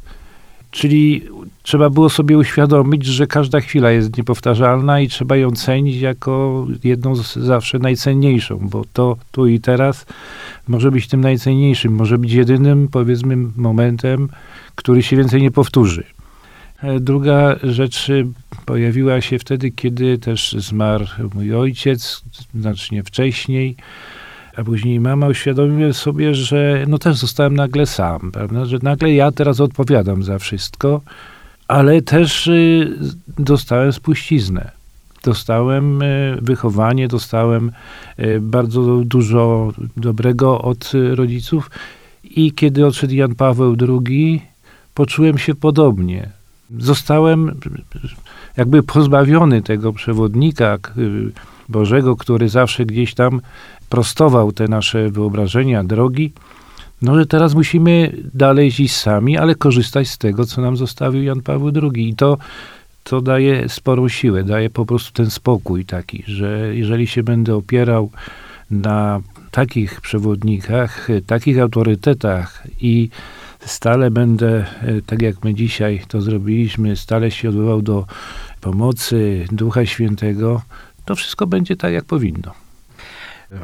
Czyli 0.70 1.28
trzeba 1.62 1.90
było 1.90 2.10
sobie 2.10 2.38
uświadomić, 2.38 3.06
że 3.06 3.26
każda 3.26 3.60
chwila 3.60 3.90
jest 3.90 4.16
niepowtarzalna 4.16 5.00
i 5.00 5.08
trzeba 5.08 5.36
ją 5.36 5.50
cenić 5.50 6.00
jako 6.00 6.66
jedną 6.84 7.16
z 7.16 7.36
zawsze 7.36 7.78
najcenniejszą, 7.78 8.58
bo 8.62 8.84
to 8.92 9.16
tu 9.30 9.46
i 9.46 9.60
teraz 9.60 10.06
może 10.68 10.90
być 10.90 11.08
tym 11.08 11.20
najcenniejszym, 11.20 11.92
może 11.94 12.18
być 12.18 12.32
jedynym, 12.32 12.88
powiedzmy, 12.88 13.36
momentem, 13.56 14.28
który 14.74 15.02
się 15.02 15.16
więcej 15.16 15.42
nie 15.42 15.50
powtórzy. 15.50 16.04
E, 16.82 17.00
druga 17.00 17.56
rzecz 17.62 18.08
y, 18.08 18.26
pojawiła 18.64 19.20
się 19.20 19.38
wtedy, 19.38 19.70
kiedy 19.70 20.18
też 20.18 20.52
zmarł 20.52 21.06
mój 21.34 21.54
ojciec, 21.54 22.22
znacznie 22.54 23.02
wcześniej 23.02 23.76
a 24.56 24.64
później 24.64 25.00
mama 25.00 25.26
uświadomiła 25.26 25.92
sobie, 25.92 26.34
że 26.34 26.84
no 26.88 26.98
też 26.98 27.16
zostałem 27.16 27.54
nagle 27.54 27.86
sam, 27.86 28.32
prawda? 28.32 28.64
że 28.64 28.78
nagle 28.82 29.12
ja 29.12 29.32
teraz 29.32 29.60
odpowiadam 29.60 30.22
za 30.22 30.38
wszystko, 30.38 31.00
ale 31.68 32.02
też 32.02 32.46
y, 32.46 32.98
dostałem 33.38 33.92
spuściznę. 33.92 34.70
Dostałem 35.24 36.02
y, 36.02 36.38
wychowanie, 36.42 37.08
dostałem 37.08 37.72
y, 38.18 38.40
bardzo 38.40 39.02
dużo 39.04 39.72
dobrego 39.96 40.62
od 40.62 40.92
rodziców 41.14 41.70
I 42.24 42.52
kiedy 42.52 42.86
odszedł 42.86 43.14
Jan 43.14 43.34
Paweł 43.34 43.76
II, 43.88 44.42
poczułem 44.94 45.38
się 45.38 45.54
podobnie. 45.54 46.30
Zostałem 46.78 47.60
jakby 48.56 48.82
pozbawiony 48.82 49.62
tego 49.62 49.92
przewodnika 49.92 50.78
Bożego, 51.68 52.16
który 52.16 52.48
zawsze 52.48 52.86
gdzieś 52.86 53.14
tam 53.14 53.40
prostował 53.88 54.52
te 54.52 54.68
nasze 54.68 55.10
wyobrażenia, 55.10 55.84
drogi. 55.84 56.32
No, 57.02 57.16
że 57.16 57.26
teraz 57.26 57.54
musimy 57.54 58.12
dalej 58.34 58.68
iść 58.68 58.96
sami, 58.96 59.38
ale 59.38 59.54
korzystać 59.54 60.08
z 60.08 60.18
tego, 60.18 60.46
co 60.46 60.60
nam 60.60 60.76
zostawił 60.76 61.22
Jan 61.22 61.40
Paweł 61.40 61.72
II. 61.82 62.08
I 62.08 62.14
to, 62.14 62.38
to 63.04 63.20
daje 63.20 63.68
sporą 63.68 64.08
siłę, 64.08 64.44
daje 64.44 64.70
po 64.70 64.86
prostu 64.86 65.12
ten 65.12 65.30
spokój 65.30 65.84
taki, 65.84 66.24
że 66.26 66.76
jeżeli 66.76 67.06
się 67.06 67.22
będę 67.22 67.54
opierał 67.54 68.10
na 68.70 69.20
takich 69.50 70.00
przewodnikach, 70.00 71.08
takich 71.26 71.58
autorytetach 71.58 72.66
i 72.80 73.08
stale 73.60 74.10
będę, 74.10 74.66
e, 74.82 75.02
tak 75.06 75.22
jak 75.22 75.44
my 75.44 75.54
dzisiaj 75.54 76.02
to 76.08 76.20
zrobiliśmy, 76.20 76.96
stale 76.96 77.30
się 77.30 77.48
odbywał 77.48 77.82
do 77.82 78.06
pomocy 78.60 79.44
Ducha 79.52 79.86
Świętego, 79.86 80.62
to 81.04 81.14
wszystko 81.14 81.46
będzie 81.46 81.76
tak, 81.76 81.92
jak 81.92 82.04
powinno. 82.04 82.61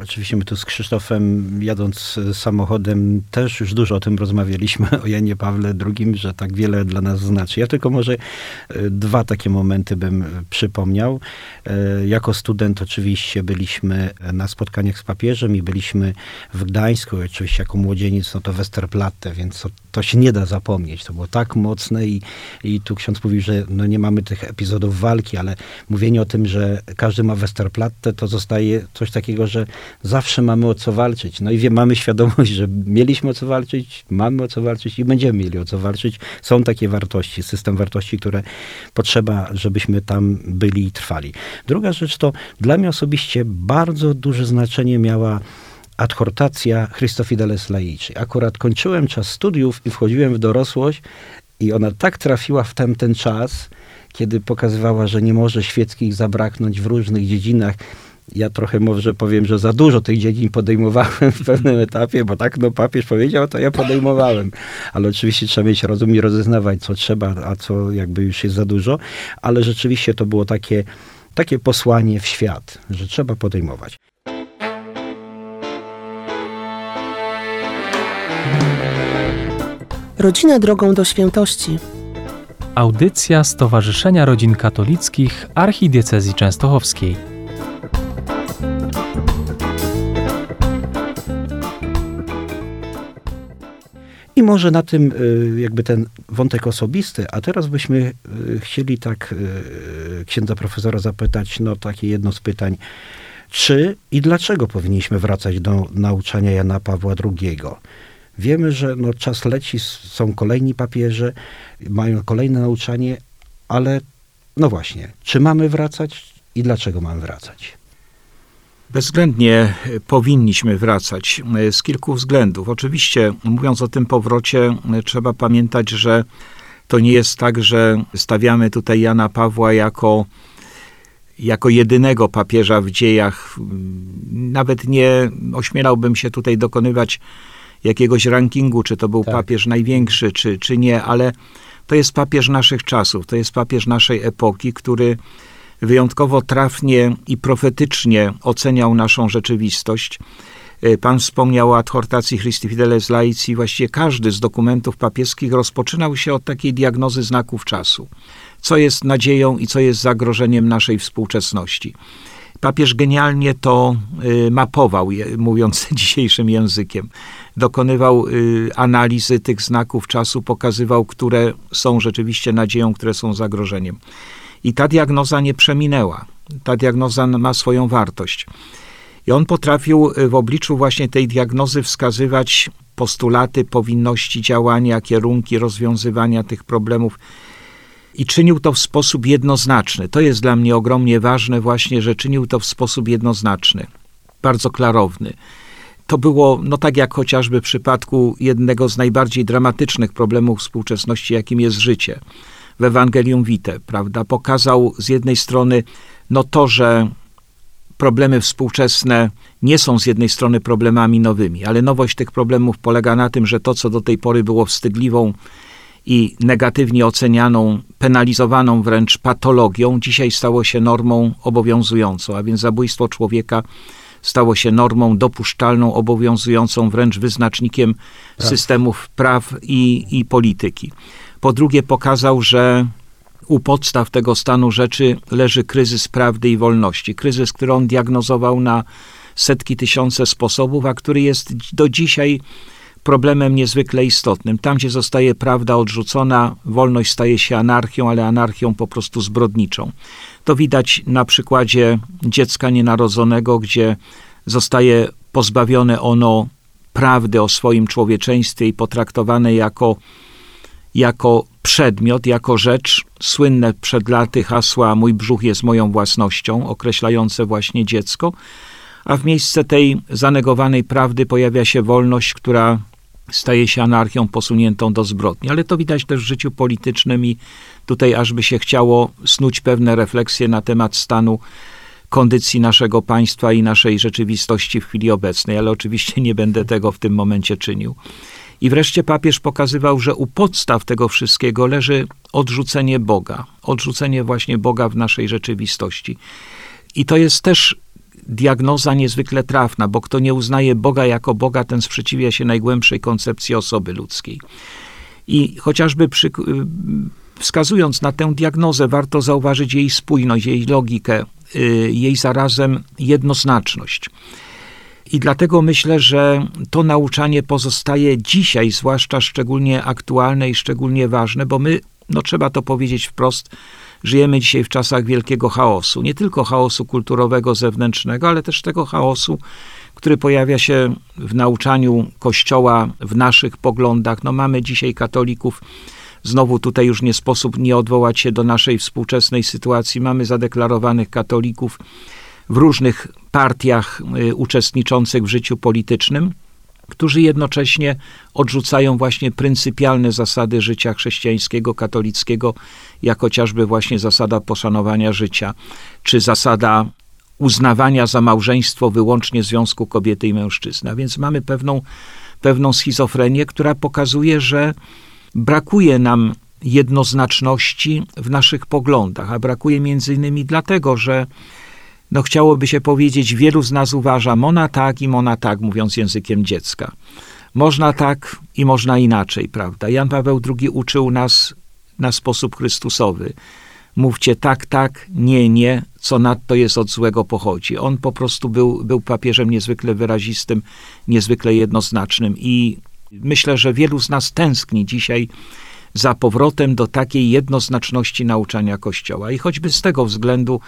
Oczywiście 0.01 0.37
my 0.37 0.45
tu 0.45 0.55
z 0.55 0.65
Krzysztofem 0.65 1.49
jadąc 1.63 2.19
samochodem 2.33 3.21
też 3.31 3.59
już 3.59 3.73
dużo 3.73 3.95
o 3.95 3.99
tym 3.99 4.17
rozmawialiśmy, 4.17 4.87
o 5.03 5.07
Janie 5.07 5.35
Pawle 5.35 5.73
II, 5.85 6.17
że 6.17 6.33
tak 6.33 6.53
wiele 6.53 6.85
dla 6.85 7.01
nas 7.01 7.19
znaczy. 7.19 7.59
Ja 7.59 7.67
tylko 7.67 7.89
może 7.89 8.13
e, 8.13 8.89
dwa 8.89 9.23
takie 9.23 9.49
momenty 9.49 9.95
bym 9.95 10.25
przypomniał. 10.49 11.19
E, 11.65 12.07
jako 12.07 12.33
student 12.33 12.81
oczywiście 12.81 13.43
byliśmy 13.43 14.09
na 14.33 14.47
spotkaniach 14.47 14.99
z 14.99 15.03
papieżem 15.03 15.55
i 15.55 15.61
byliśmy 15.61 16.13
w 16.53 16.63
Gdańsku, 16.63 17.17
oczywiście 17.25 17.63
jako 17.63 17.77
młodzieniec, 17.77 18.33
no 18.33 18.41
to 18.41 18.53
Westerplatte, 18.53 19.31
więc 19.33 19.61
to, 19.61 19.69
to 19.91 20.03
się 20.03 20.17
nie 20.17 20.31
da 20.31 20.45
zapomnieć. 20.45 21.03
To 21.03 21.13
było 21.13 21.27
tak 21.27 21.55
mocne 21.55 22.07
i, 22.07 22.21
i 22.63 22.81
tu 22.81 22.95
ksiądz 22.95 23.23
mówił, 23.23 23.41
że 23.41 23.65
no 23.69 23.85
nie 23.85 23.99
mamy 23.99 24.23
tych 24.23 24.43
epizodów 24.43 24.99
walki, 24.99 25.37
ale 25.37 25.55
mówienie 25.89 26.21
o 26.21 26.25
tym, 26.25 26.45
że 26.45 26.81
każdy 26.95 27.23
ma 27.23 27.35
Westerplatte, 27.35 28.13
to 28.13 28.27
zostaje 28.27 28.85
coś 28.93 29.11
takiego, 29.11 29.47
że 29.47 29.65
zawsze 30.03 30.41
mamy 30.41 30.67
o 30.67 30.75
co 30.75 30.91
walczyć. 30.91 31.41
No 31.41 31.51
i 31.51 31.57
wie, 31.57 31.69
mamy 31.69 31.95
świadomość, 31.95 32.51
że 32.51 32.67
mieliśmy 32.85 33.29
o 33.29 33.33
co 33.33 33.47
walczyć, 33.47 34.05
mamy 34.09 34.43
o 34.43 34.47
co 34.47 34.61
walczyć 34.61 34.99
i 34.99 35.05
będziemy 35.05 35.39
mieli 35.39 35.57
o 35.57 35.65
co 35.65 35.79
walczyć. 35.79 36.19
Są 36.41 36.63
takie 36.63 36.89
wartości, 36.89 37.43
system 37.43 37.77
wartości, 37.77 38.17
które 38.17 38.43
potrzeba, 38.93 39.49
żebyśmy 39.53 40.01
tam 40.01 40.39
byli 40.45 40.85
i 40.85 40.91
trwali. 40.91 41.33
Druga 41.67 41.93
rzecz 41.93 42.17
to 42.17 42.33
dla 42.61 42.77
mnie 42.77 42.89
osobiście 42.89 43.45
bardzo 43.45 44.13
duże 44.13 44.45
znaczenie 44.45 44.99
miała 44.99 45.39
adhortacja 45.99 46.87
Christofideles 46.97 47.69
Laici. 47.69 48.17
Akurat 48.17 48.57
kończyłem 48.57 49.07
czas 49.07 49.29
studiów 49.29 49.81
i 49.85 49.89
wchodziłem 49.89 50.33
w 50.33 50.39
dorosłość 50.39 51.01
i 51.59 51.73
ona 51.73 51.91
tak 51.91 52.17
trafiła 52.17 52.63
w 52.63 52.73
ten, 52.73 52.95
ten 52.95 53.15
czas, 53.15 53.69
kiedy 54.13 54.39
pokazywała, 54.39 55.07
że 55.07 55.21
nie 55.21 55.33
może 55.33 55.63
świeckich 55.63 56.13
zabraknąć 56.13 56.81
w 56.81 56.85
różnych 56.85 57.27
dziedzinach 57.27 57.75
ja 58.35 58.49
trochę 58.49 58.79
może 58.79 59.13
powiem, 59.13 59.45
że 59.45 59.59
za 59.59 59.73
dużo 59.73 60.01
tych 60.01 60.17
dziedzin 60.17 60.49
podejmowałem 60.49 61.31
w 61.31 61.45
pewnym 61.45 61.79
etapie, 61.87 62.25
bo 62.25 62.35
tak 62.35 62.57
no 62.57 62.71
papież 62.71 63.05
powiedział, 63.05 63.47
to 63.47 63.59
ja 63.59 63.71
podejmowałem. 63.71 64.51
Ale 64.93 65.09
oczywiście 65.09 65.47
trzeba 65.47 65.67
mieć 65.67 65.83
rozum 65.83 66.15
i 66.15 66.21
rozeznawać, 66.21 66.81
co 66.81 66.93
trzeba, 66.93 67.35
a 67.45 67.55
co 67.55 67.91
jakby 67.91 68.23
już 68.23 68.43
jest 68.43 68.55
za 68.55 68.65
dużo. 68.65 68.99
Ale 69.41 69.63
rzeczywiście 69.63 70.13
to 70.13 70.25
było 70.25 70.45
takie, 70.45 70.83
takie 71.33 71.59
posłanie 71.59 72.19
w 72.19 72.25
świat, 72.25 72.77
że 72.89 73.07
trzeba 73.07 73.35
podejmować. 73.35 73.97
Rodzina 80.19 80.59
drogą 80.59 80.93
do 80.93 81.05
świętości. 81.05 81.79
Audycja 82.75 83.43
Stowarzyszenia 83.43 84.25
Rodzin 84.25 84.55
Katolickich 84.55 85.49
Archidiecezji 85.55 86.33
Częstochowskiej. 86.33 87.15
I 94.35 94.43
może 94.43 94.71
na 94.71 94.83
tym 94.83 95.11
y, 95.11 95.61
jakby 95.61 95.83
ten 95.83 96.05
wątek 96.29 96.67
osobisty, 96.67 97.25
a 97.31 97.41
teraz 97.41 97.67
byśmy 97.67 98.13
y, 98.49 98.59
chcieli 98.59 98.97
tak 98.97 99.35
y, 100.21 100.25
księdza 100.25 100.55
profesora 100.55 100.99
zapytać, 100.99 101.59
no 101.59 101.75
takie 101.75 102.07
jedno 102.07 102.31
z 102.31 102.39
pytań, 102.39 102.77
czy 103.49 103.95
i 104.11 104.21
dlaczego 104.21 104.67
powinniśmy 104.67 105.19
wracać 105.19 105.59
do 105.59 105.87
nauczania 105.91 106.51
Jana 106.51 106.79
Pawła 106.79 107.13
II? 107.23 107.57
Wiemy, 108.39 108.71
że 108.71 108.95
no, 108.95 109.13
czas 109.13 109.45
leci, 109.45 109.79
są 110.03 110.33
kolejni 110.33 110.73
papieże, 110.73 111.33
mają 111.89 112.23
kolejne 112.23 112.59
nauczanie, 112.59 113.17
ale 113.67 114.01
no 114.57 114.69
właśnie, 114.69 115.11
czy 115.23 115.39
mamy 115.39 115.69
wracać 115.69 116.33
i 116.55 116.63
dlaczego 116.63 117.01
mamy 117.01 117.21
wracać? 117.21 117.77
Bezwzględnie 118.89 119.73
powinniśmy 120.07 120.77
wracać 120.77 121.41
e, 121.57 121.71
z 121.71 121.83
kilku 121.83 122.13
względów. 122.13 122.69
Oczywiście, 122.69 123.33
mówiąc 123.43 123.81
o 123.81 123.87
tym 123.87 124.05
powrocie, 124.05 124.75
e, 124.93 125.03
trzeba 125.03 125.33
pamiętać, 125.33 125.89
że 125.89 126.23
to 126.87 126.99
nie 126.99 127.11
jest 127.11 127.37
tak, 127.37 127.63
że 127.63 128.03
stawiamy 128.15 128.69
tutaj 128.69 128.99
Jana 128.99 129.29
Pawła 129.29 129.73
jako, 129.73 130.25
jako 131.39 131.69
jedynego 131.69 132.29
papieża 132.29 132.81
w 132.81 132.91
dziejach. 132.91 133.55
Nawet 134.31 134.87
nie 134.87 135.31
ośmielałbym 135.53 136.15
się 136.15 136.31
tutaj 136.31 136.57
dokonywać 136.57 137.19
jakiegoś 137.83 138.25
rankingu, 138.25 138.83
czy 138.83 138.97
to 138.97 139.09
był 139.09 139.23
tak. 139.23 139.33
papież 139.33 139.67
największy, 139.67 140.31
czy, 140.31 140.57
czy 140.57 140.77
nie, 140.77 141.03
ale 141.03 141.31
to 141.87 141.95
jest 141.95 142.11
papież 142.11 142.49
naszych 142.49 142.83
czasów, 142.83 143.25
to 143.25 143.35
jest 143.35 143.51
papież 143.51 143.87
naszej 143.87 144.23
epoki, 144.23 144.73
który 144.73 145.17
wyjątkowo 145.81 146.41
trafnie 146.41 147.15
i 147.27 147.37
profetycznie 147.37 148.33
oceniał 148.43 148.95
naszą 148.95 149.29
rzeczywistość. 149.29 150.19
E, 150.81 150.97
pan 150.97 151.19
wspomniał 151.19 151.71
o 151.71 151.77
adhortacji 151.77 152.39
Christi 152.39 152.69
Fideles 152.69 153.09
Laici. 153.09 153.55
Właściwie 153.55 153.89
każdy 153.89 154.31
z 154.31 154.39
dokumentów 154.39 154.97
papieskich 154.97 155.53
rozpoczynał 155.53 156.15
się 156.17 156.33
od 156.33 156.43
takiej 156.43 156.73
diagnozy 156.73 157.23
znaków 157.23 157.65
czasu. 157.65 158.07
Co 158.61 158.77
jest 158.77 159.03
nadzieją 159.03 159.57
i 159.57 159.67
co 159.67 159.79
jest 159.79 160.01
zagrożeniem 160.01 160.67
naszej 160.67 160.99
współczesności. 160.99 161.93
Papież 162.61 162.95
genialnie 162.95 163.53
to 163.53 163.95
y, 164.23 164.51
mapował, 164.51 165.09
mówiąc 165.37 165.87
dzisiejszym 165.91 166.49
językiem. 166.49 167.09
Dokonywał 167.57 168.27
y, 168.27 168.69
analizy 168.75 169.39
tych 169.39 169.61
znaków 169.61 170.07
czasu, 170.07 170.41
pokazywał, 170.41 171.05
które 171.05 171.53
są 171.73 171.99
rzeczywiście 171.99 172.53
nadzieją, 172.53 172.93
które 172.93 173.13
są 173.13 173.33
zagrożeniem. 173.33 173.99
I 174.63 174.73
ta 174.73 174.87
diagnoza 174.87 175.41
nie 175.41 175.53
przeminęła. 175.53 176.25
Ta 176.63 176.77
diagnoza 176.77 177.27
ma 177.27 177.53
swoją 177.53 177.87
wartość. 177.87 178.45
I 179.27 179.31
on 179.31 179.45
potrafił 179.45 180.11
y, 180.17 180.29
w 180.29 180.35
obliczu 180.35 180.77
właśnie 180.77 181.09
tej 181.09 181.27
diagnozy 181.27 181.83
wskazywać 181.83 182.69
postulaty, 182.95 183.65
powinności 183.65 184.41
działania, 184.41 185.01
kierunki 185.01 185.59
rozwiązywania 185.59 186.43
tych 186.43 186.63
problemów. 186.63 187.19
I 188.19 188.25
czynił 188.25 188.59
to 188.59 188.73
w 188.73 188.79
sposób 188.79 189.25
jednoznaczny. 189.25 190.09
To 190.09 190.19
jest 190.19 190.41
dla 190.41 190.55
mnie 190.55 190.75
ogromnie 190.75 191.19
ważne, 191.19 191.61
właśnie, 191.61 192.01
że 192.01 192.15
czynił 192.15 192.47
to 192.47 192.59
w 192.59 192.65
sposób 192.65 193.07
jednoznaczny, 193.07 193.87
bardzo 194.41 194.69
klarowny. 194.69 195.33
To 196.07 196.17
było, 196.17 196.59
no 196.63 196.77
tak 196.77 196.97
jak 196.97 197.13
chociażby 197.13 197.61
w 197.61 197.63
przypadku 197.63 198.35
jednego 198.39 198.89
z 198.89 198.97
najbardziej 198.97 199.45
dramatycznych 199.45 200.13
problemów 200.13 200.59
współczesności, 200.59 201.33
jakim 201.33 201.59
jest 201.59 201.77
życie 201.77 202.19
w 202.79 202.83
Ewangelium 202.83 203.43
Vitae, 203.43 203.79
prawda? 203.85 204.25
Pokazał 204.25 204.93
z 204.97 205.09
jednej 205.09 205.35
strony 205.35 205.83
no 206.29 206.43
to, 206.43 206.67
że 206.67 207.09
problemy 207.97 208.41
współczesne 208.41 209.29
nie 209.61 209.77
są 209.77 209.99
z 209.99 210.05
jednej 210.05 210.29
strony 210.29 210.59
problemami 210.59 211.19
nowymi, 211.19 211.65
ale 211.65 211.81
nowość 211.81 212.15
tych 212.15 212.31
problemów 212.31 212.77
polega 212.77 213.15
na 213.15 213.29
tym, 213.29 213.45
że 213.45 213.59
to, 213.59 213.73
co 213.73 213.89
do 213.89 214.01
tej 214.01 214.17
pory 214.17 214.43
było 214.43 214.65
wstydliwą 214.65 215.33
i 216.05 216.35
negatywnie 216.39 217.05
ocenianą, 217.05 217.81
penalizowaną 217.99 218.81
wręcz 218.81 219.17
patologią, 219.17 219.99
dzisiaj 219.99 220.31
stało 220.31 220.63
się 220.63 220.79
normą 220.79 221.33
obowiązującą, 221.43 222.37
a 222.37 222.43
więc 222.43 222.59
zabójstwo 222.59 223.07
człowieka 223.07 223.63
stało 224.21 224.55
się 224.55 224.71
normą 224.71 225.17
dopuszczalną, 225.17 225.93
obowiązującą 225.93 226.89
wręcz 226.89 227.19
wyznacznikiem 227.19 227.93
praw. 227.93 228.49
systemów 228.49 229.09
praw 229.09 229.55
i, 229.61 230.05
i 230.11 230.25
polityki. 230.25 230.91
Po 231.39 231.53
drugie, 231.53 231.83
pokazał, 231.83 232.41
że 232.41 232.85
u 233.47 233.59
podstaw 233.59 234.09
tego 234.09 234.35
stanu 234.35 234.71
rzeczy 234.71 235.17
leży 235.31 235.63
kryzys 235.63 236.07
prawdy 236.07 236.49
i 236.49 236.57
wolności. 236.57 237.15
Kryzys, 237.15 237.53
który 237.53 237.73
on 237.73 237.87
diagnozował 237.87 238.59
na 238.59 238.83
setki, 239.35 239.75
tysiące 239.75 240.25
sposobów, 240.25 240.85
a 240.85 240.93
który 240.93 241.21
jest 241.21 241.53
do 241.73 241.89
dzisiaj 241.89 242.41
problemem 243.09 243.55
niezwykle 243.55 244.05
istotnym. 244.05 244.57
Tam, 244.57 244.77
gdzie 244.77 244.89
zostaje 244.89 245.35
prawda 245.35 245.75
odrzucona, 245.75 246.55
wolność 246.65 247.11
staje 247.11 247.37
się 247.39 247.57
anarchią, 247.57 248.09
ale 248.09 248.25
anarchią 248.25 248.75
po 248.75 248.87
prostu 248.87 249.21
zbrodniczą. 249.21 249.91
To 250.43 250.55
widać 250.55 251.03
na 251.07 251.25
przykładzie 251.25 251.99
dziecka 252.23 252.69
nienarodzonego, 252.69 253.59
gdzie 253.59 253.95
zostaje 254.45 255.07
pozbawione 255.31 256.01
ono 256.01 256.47
prawdy 256.93 257.41
o 257.41 257.49
swoim 257.49 257.87
człowieczeństwie 257.87 258.67
i 258.67 258.73
potraktowane 258.73 259.53
jako, 259.53 259.95
jako 260.95 261.43
przedmiot, 261.61 262.25
jako 262.25 262.57
rzecz. 262.57 263.05
Słynne 263.21 263.73
przed 263.73 264.09
laty 264.09 264.43
hasła 264.43 264.95
Mój 264.95 265.13
brzuch 265.13 265.43
jest 265.43 265.63
moją 265.63 265.91
własnością, 265.91 266.67
określające 266.67 267.45
właśnie 267.45 267.85
dziecko. 267.85 268.31
A 269.05 269.17
w 269.17 269.25
miejsce 269.25 269.63
tej 269.63 270.01
zanegowanej 270.09 270.83
prawdy 270.83 271.25
pojawia 271.25 271.65
się 271.65 271.81
wolność, 271.81 272.33
która 272.33 272.79
staje 273.31 273.67
się 273.67 273.83
anarchią 273.83 274.27
posuniętą 274.27 274.93
do 274.93 275.03
zbrodni. 275.03 275.49
Ale 275.49 275.63
to 275.63 275.77
widać 275.77 276.05
też 276.05 276.19
w 276.19 276.27
życiu 276.27 276.51
politycznym 276.51 277.25
i 277.25 277.37
tutaj 277.85 278.13
aż 278.13 278.33
by 278.33 278.43
się 278.43 278.59
chciało 278.59 279.11
snuć 279.25 279.61
pewne 279.61 279.95
refleksje 279.95 280.47
na 280.47 280.61
temat 280.61 280.95
stanu 280.95 281.39
kondycji 282.09 282.59
naszego 282.59 283.01
państwa 283.01 283.53
i 283.53 283.63
naszej 283.63 283.99
rzeczywistości 283.99 284.81
w 284.81 284.85
chwili 284.85 285.11
obecnej, 285.11 285.57
ale 285.57 285.71
oczywiście 285.71 286.21
nie 286.21 286.35
będę 286.35 286.65
tego 286.65 286.91
w 286.91 286.99
tym 286.99 287.13
momencie 287.13 287.57
czynił. 287.57 287.95
I 288.61 288.69
wreszcie 288.69 289.03
papież 289.03 289.39
pokazywał, 289.39 289.99
że 289.99 290.15
u 290.15 290.27
podstaw 290.27 290.85
tego 290.85 291.07
wszystkiego 291.07 291.67
leży 291.67 292.07
odrzucenie 292.33 292.99
Boga, 292.99 293.45
odrzucenie 293.63 294.23
właśnie 294.23 294.57
Boga 294.57 294.89
w 294.89 294.95
naszej 294.95 295.27
rzeczywistości. 295.27 296.17
I 296.95 297.05
to 297.05 297.17
jest 297.17 297.41
też 297.41 297.75
diagnoza 298.27 298.93
niezwykle 298.93 299.43
trafna, 299.43 299.87
bo 299.87 300.01
kto 300.01 300.19
nie 300.19 300.33
uznaje 300.33 300.75
Boga 300.75 301.05
jako 301.05 301.35
Boga, 301.35 301.63
ten 301.63 301.81
sprzeciwia 301.81 302.31
się 302.31 302.45
najgłębszej 302.45 302.99
koncepcji 302.99 303.55
osoby 303.55 303.93
ludzkiej. 303.93 304.39
I 305.27 305.55
chociażby 305.55 306.09
przy, 306.09 306.31
wskazując 307.39 308.01
na 308.01 308.11
tę 308.11 308.33
diagnozę, 308.35 308.87
warto 308.87 309.21
zauważyć 309.21 309.73
jej 309.73 309.89
spójność, 309.89 310.45
jej 310.45 310.65
logikę, 310.65 311.25
y, 311.55 311.89
jej 311.93 312.15
zarazem 312.15 312.83
jednoznaczność. 312.99 314.09
I 315.11 315.19
dlatego 315.19 315.61
myślę, 315.61 315.99
że 315.99 316.47
to 316.69 316.83
nauczanie 316.83 317.43
pozostaje 317.43 318.17
dzisiaj, 318.17 318.71
zwłaszcza 318.71 319.21
szczególnie 319.21 319.83
aktualne 319.83 320.49
i 320.49 320.55
szczególnie 320.55 321.07
ważne, 321.07 321.45
bo 321.45 321.59
my, 321.59 321.79
no 322.09 322.21
trzeba 322.21 322.49
to 322.49 322.61
powiedzieć 322.61 323.07
wprost, 323.07 323.49
żyjemy 324.03 324.39
dzisiaj 324.39 324.63
w 324.63 324.69
czasach 324.69 325.05
wielkiego 325.05 325.49
chaosu. 325.49 326.01
Nie 326.01 326.13
tylko 326.13 326.43
chaosu 326.43 326.85
kulturowego, 326.85 327.55
zewnętrznego, 327.55 328.29
ale 328.29 328.43
też 328.43 328.61
tego 328.61 328.85
chaosu, 328.85 329.39
który 329.95 330.17
pojawia 330.17 330.59
się 330.59 330.95
w 331.17 331.35
nauczaniu 331.35 332.11
Kościoła, 332.19 332.89
w 332.99 333.15
naszych 333.15 333.57
poglądach. 333.57 334.23
No 334.23 334.31
mamy 334.31 334.61
dzisiaj 334.61 334.93
katolików, 334.93 335.61
znowu 336.23 336.59
tutaj 336.59 336.85
już 336.85 337.01
nie 337.01 337.13
sposób 337.13 337.57
nie 337.57 337.77
odwołać 337.77 338.19
się 338.19 338.31
do 338.31 338.43
naszej 338.43 338.77
współczesnej 338.77 339.43
sytuacji. 339.43 340.01
Mamy 340.01 340.25
zadeklarowanych 340.25 341.09
katolików 341.09 341.79
w 342.49 342.57
różnych 342.57 343.07
partiach 343.31 344.01
y, 344.17 344.35
uczestniczących 344.35 345.23
w 345.23 345.27
życiu 345.27 345.57
politycznym, 345.57 346.33
którzy 346.89 347.21
jednocześnie 347.21 347.95
odrzucają 348.33 348.97
właśnie 348.97 349.31
pryncypialne 349.31 350.11
zasady 350.11 350.61
życia 350.61 350.93
chrześcijańskiego, 350.93 351.75
katolickiego, 351.75 352.53
jak 353.03 353.19
chociażby 353.19 353.65
właśnie 353.65 353.99
zasada 353.99 354.39
poszanowania 354.41 355.13
życia, 355.13 355.53
czy 356.03 356.19
zasada 356.19 356.85
uznawania 357.37 358.07
za 358.07 358.21
małżeństwo 358.21 358.89
wyłącznie 358.89 359.43
związku 359.43 359.87
kobiety 359.87 360.27
i 360.27 360.33
mężczyzny. 360.33 360.91
A 360.91 360.95
więc 360.95 361.17
mamy 361.17 361.41
pewną, 361.41 361.81
pewną 362.41 362.73
schizofrenię, 362.73 363.45
która 363.45 363.75
pokazuje, 363.75 364.41
że 364.41 364.73
brakuje 365.35 365.99
nam 365.99 366.33
jednoznaczności 366.63 368.03
w 368.17 368.29
naszych 368.29 368.65
poglądach, 368.65 369.31
a 369.31 369.39
brakuje 369.39 369.79
między 369.79 370.13
innymi 370.13 370.45
dlatego, 370.45 370.97
że 370.97 371.27
no 372.11 372.21
chciałoby 372.21 372.67
się 372.67 372.81
powiedzieć, 372.81 373.35
wielu 373.35 373.61
z 373.61 373.71
nas 373.71 373.93
uważa 373.93 374.35
mona 374.35 374.67
tak 374.67 375.01
i 375.01 375.07
mona 375.07 375.37
tak, 375.37 375.61
mówiąc 375.61 375.97
językiem 375.97 376.45
dziecka. 376.45 376.91
Można 377.53 377.93
tak 377.93 378.35
i 378.55 378.65
można 378.65 378.97
inaczej, 378.97 379.49
prawda? 379.49 379.89
Jan 379.89 380.09
Paweł 380.09 380.41
II 380.59 380.69
uczył 380.69 381.11
nas 381.11 381.55
na 381.99 382.11
sposób 382.11 382.55
Chrystusowy. 382.55 383.33
Mówcie 383.95 384.35
tak, 384.35 384.65
tak, 384.65 385.07
nie, 385.09 385.49
nie, 385.49 385.83
co 385.99 386.19
nadto 386.19 386.55
jest 386.55 386.77
od 386.77 386.89
złego 386.89 387.25
pochodzi. 387.25 387.77
On 387.77 387.97
po 387.97 388.11
prostu 388.11 388.49
był, 388.49 388.85
był 388.85 389.01
papieżem 389.01 389.49
niezwykle 389.49 389.95
wyrazistym, 389.95 390.61
niezwykle 391.07 391.53
jednoznacznym 391.53 392.37
i 392.37 392.77
myślę, 393.11 393.57
że 393.57 393.73
wielu 393.73 393.99
z 393.99 394.09
nas 394.09 394.33
tęskni 394.33 394.85
dzisiaj 394.85 395.27
za 395.93 396.15
powrotem 396.15 396.75
do 396.75 396.87
takiej 396.87 397.29
jednoznaczności 397.29 398.25
nauczania 398.25 398.77
Kościoła. 398.77 399.31
I 399.31 399.37
choćby 399.37 399.69
z 399.69 399.81
tego 399.81 400.05
względu 400.05 400.59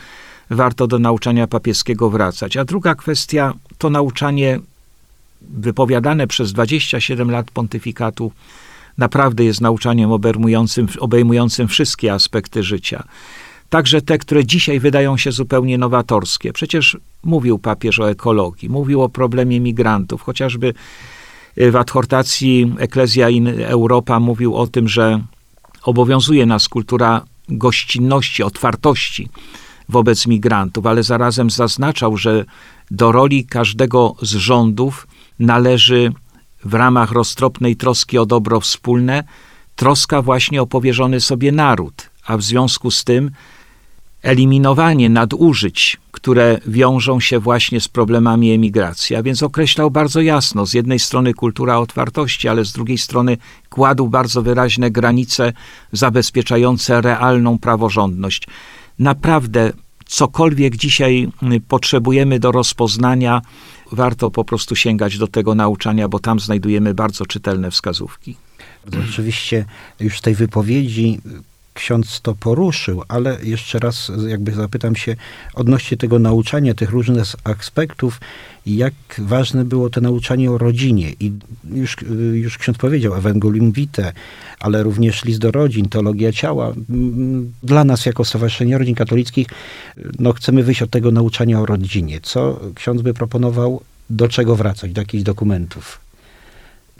warto 0.52 0.88
do 0.88 1.00
nauczania 1.00 1.48
papieskiego 1.48 2.10
wracać. 2.10 2.58
A 2.58 2.66
druga 2.66 2.96
kwestia 2.96 3.54
to 3.78 3.90
nauczanie 3.90 4.60
wypowiadane 5.42 6.28
przez 6.28 6.54
27 6.54 7.32
lat 7.32 7.52
pontyfikatu 7.52 8.32
naprawdę 8.98 9.44
jest 9.44 9.62
nauczaniem 9.62 10.12
obejmującym, 10.12 10.88
obejmującym 11.00 11.68
wszystkie 11.68 12.14
aspekty 12.14 12.64
życia. 12.64 13.04
Także 13.70 14.02
te, 14.02 14.18
które 14.18 14.46
dzisiaj 14.46 14.80
wydają 14.80 15.18
się 15.18 15.32
zupełnie 15.32 15.78
nowatorskie. 15.78 16.54
Przecież 16.54 16.98
mówił 17.24 17.60
papież 17.60 18.00
o 18.00 18.10
ekologii, 18.10 18.70
mówił 18.70 19.02
o 19.02 19.10
problemie 19.10 19.60
migrantów, 19.60 20.22
chociażby 20.22 20.74
w 21.58 21.76
adhortacji 21.76 22.74
Ecclesia 22.78 23.30
in 23.30 23.48
Europa 23.48 24.20
mówił 24.20 24.56
o 24.56 24.68
tym, 24.68 24.88
że 24.88 25.22
obowiązuje 25.84 26.46
nas 26.46 26.68
kultura 26.68 27.26
gościnności, 27.50 28.44
otwartości 28.44 29.30
wobec 29.92 30.28
migrantów, 30.28 30.86
ale 30.86 31.04
zarazem 31.04 31.50
zaznaczał, 31.50 32.18
że 32.18 32.46
do 32.92 33.12
roli 33.12 33.46
każdego 33.46 34.16
z 34.22 34.34
rządów 34.36 35.08
należy 35.40 36.14
w 36.66 36.74
ramach 36.74 37.12
roztropnej 37.12 37.76
troski 37.76 38.18
o 38.18 38.26
dobro 38.26 38.60
wspólne 38.60 39.24
troska 39.76 40.22
właśnie 40.22 40.62
o 40.62 40.68
powierzony 40.68 41.22
sobie 41.22 41.52
naród, 41.52 42.10
a 42.26 42.38
w 42.38 42.42
związku 42.42 42.92
z 42.92 43.04
tym 43.04 43.32
eliminowanie 44.22 45.10
nadużyć, 45.10 45.98
które 46.12 46.60
wiążą 46.68 47.20
się 47.20 47.40
właśnie 47.40 47.82
z 47.82 47.88
problemami 47.88 48.52
emigracji. 48.52 49.16
A 49.16 49.24
więc 49.24 49.44
określał 49.44 49.92
bardzo 49.92 50.22
jasno, 50.22 50.66
z 50.66 50.74
jednej 50.74 51.00
strony 51.00 51.34
kultura 51.34 51.78
otwartości, 51.78 52.48
ale 52.48 52.66
z 52.66 52.72
drugiej 52.72 52.98
strony 52.98 53.38
kładł 53.70 54.08
bardzo 54.08 54.42
wyraźne 54.42 54.92
granice 54.92 55.54
zabezpieczające 55.92 57.02
realną 57.02 57.60
praworządność 57.60 58.48
naprawdę 59.00 59.74
cokolwiek 60.12 60.76
dzisiaj 60.76 61.28
y, 61.54 61.62
potrzebujemy 61.68 62.40
do 62.40 62.52
rozpoznania, 62.52 63.42
warto 63.92 64.32
po 64.32 64.44
prostu 64.44 64.76
sięgać 64.76 65.18
do 65.18 65.28
tego 65.28 65.56
nauczania, 65.56 66.08
bo 66.08 66.20
tam 66.20 66.40
znajdujemy 66.40 66.94
bardzo 66.94 67.26
czytelne 67.26 67.72
wskazówki. 67.72 68.36
Oczywiście 69.10 69.66
już 70.00 70.18
z 70.18 70.22
tej 70.22 70.36
wypowiedzi 70.36 71.22
ksiądz 71.82 72.22
to 72.22 72.36
poruszył, 72.36 73.04
ale 73.08 73.38
jeszcze 73.44 73.80
raz 73.80 74.12
jakby 74.28 74.52
zapytam 74.52 74.96
się 74.96 75.16
odnośnie 75.54 75.98
tego 75.98 76.20
nauczania, 76.20 76.74
tych 76.74 76.90
różnych 76.90 77.26
aspektów, 77.44 78.20
jak 78.66 78.94
ważne 79.18 79.66
było 79.66 79.90
to 79.90 80.02
nauczanie 80.02 80.52
o 80.52 80.58
rodzinie. 80.58 81.14
I 81.20 81.32
już, 81.74 81.98
już 82.34 82.58
ksiądz 82.58 82.78
powiedział, 82.78 83.16
Evangelium 83.16 83.72
Vitae, 83.72 84.14
ale 84.60 84.84
również 84.84 85.26
list 85.26 85.40
do 85.40 85.52
rodzin, 85.52 85.90
teologia 85.90 86.32
ciała. 86.32 86.74
Dla 87.64 87.84
nas 87.84 88.06
jako 88.06 88.26
Stowarzyszenie 88.26 88.78
Rodzin 88.78 88.96
Katolickich 88.96 89.48
no, 90.20 90.34
chcemy 90.34 90.64
wyjść 90.64 90.82
od 90.82 90.90
tego 90.90 91.12
nauczania 91.12 91.60
o 91.60 91.66
rodzinie. 91.66 92.20
Co 92.22 92.60
ksiądz 92.76 93.02
by 93.02 93.14
proponował, 93.14 93.82
do 94.10 94.28
czego 94.28 94.56
wracać, 94.56 94.92
do 94.92 95.02
jakichś 95.02 95.24
dokumentów? 95.24 96.01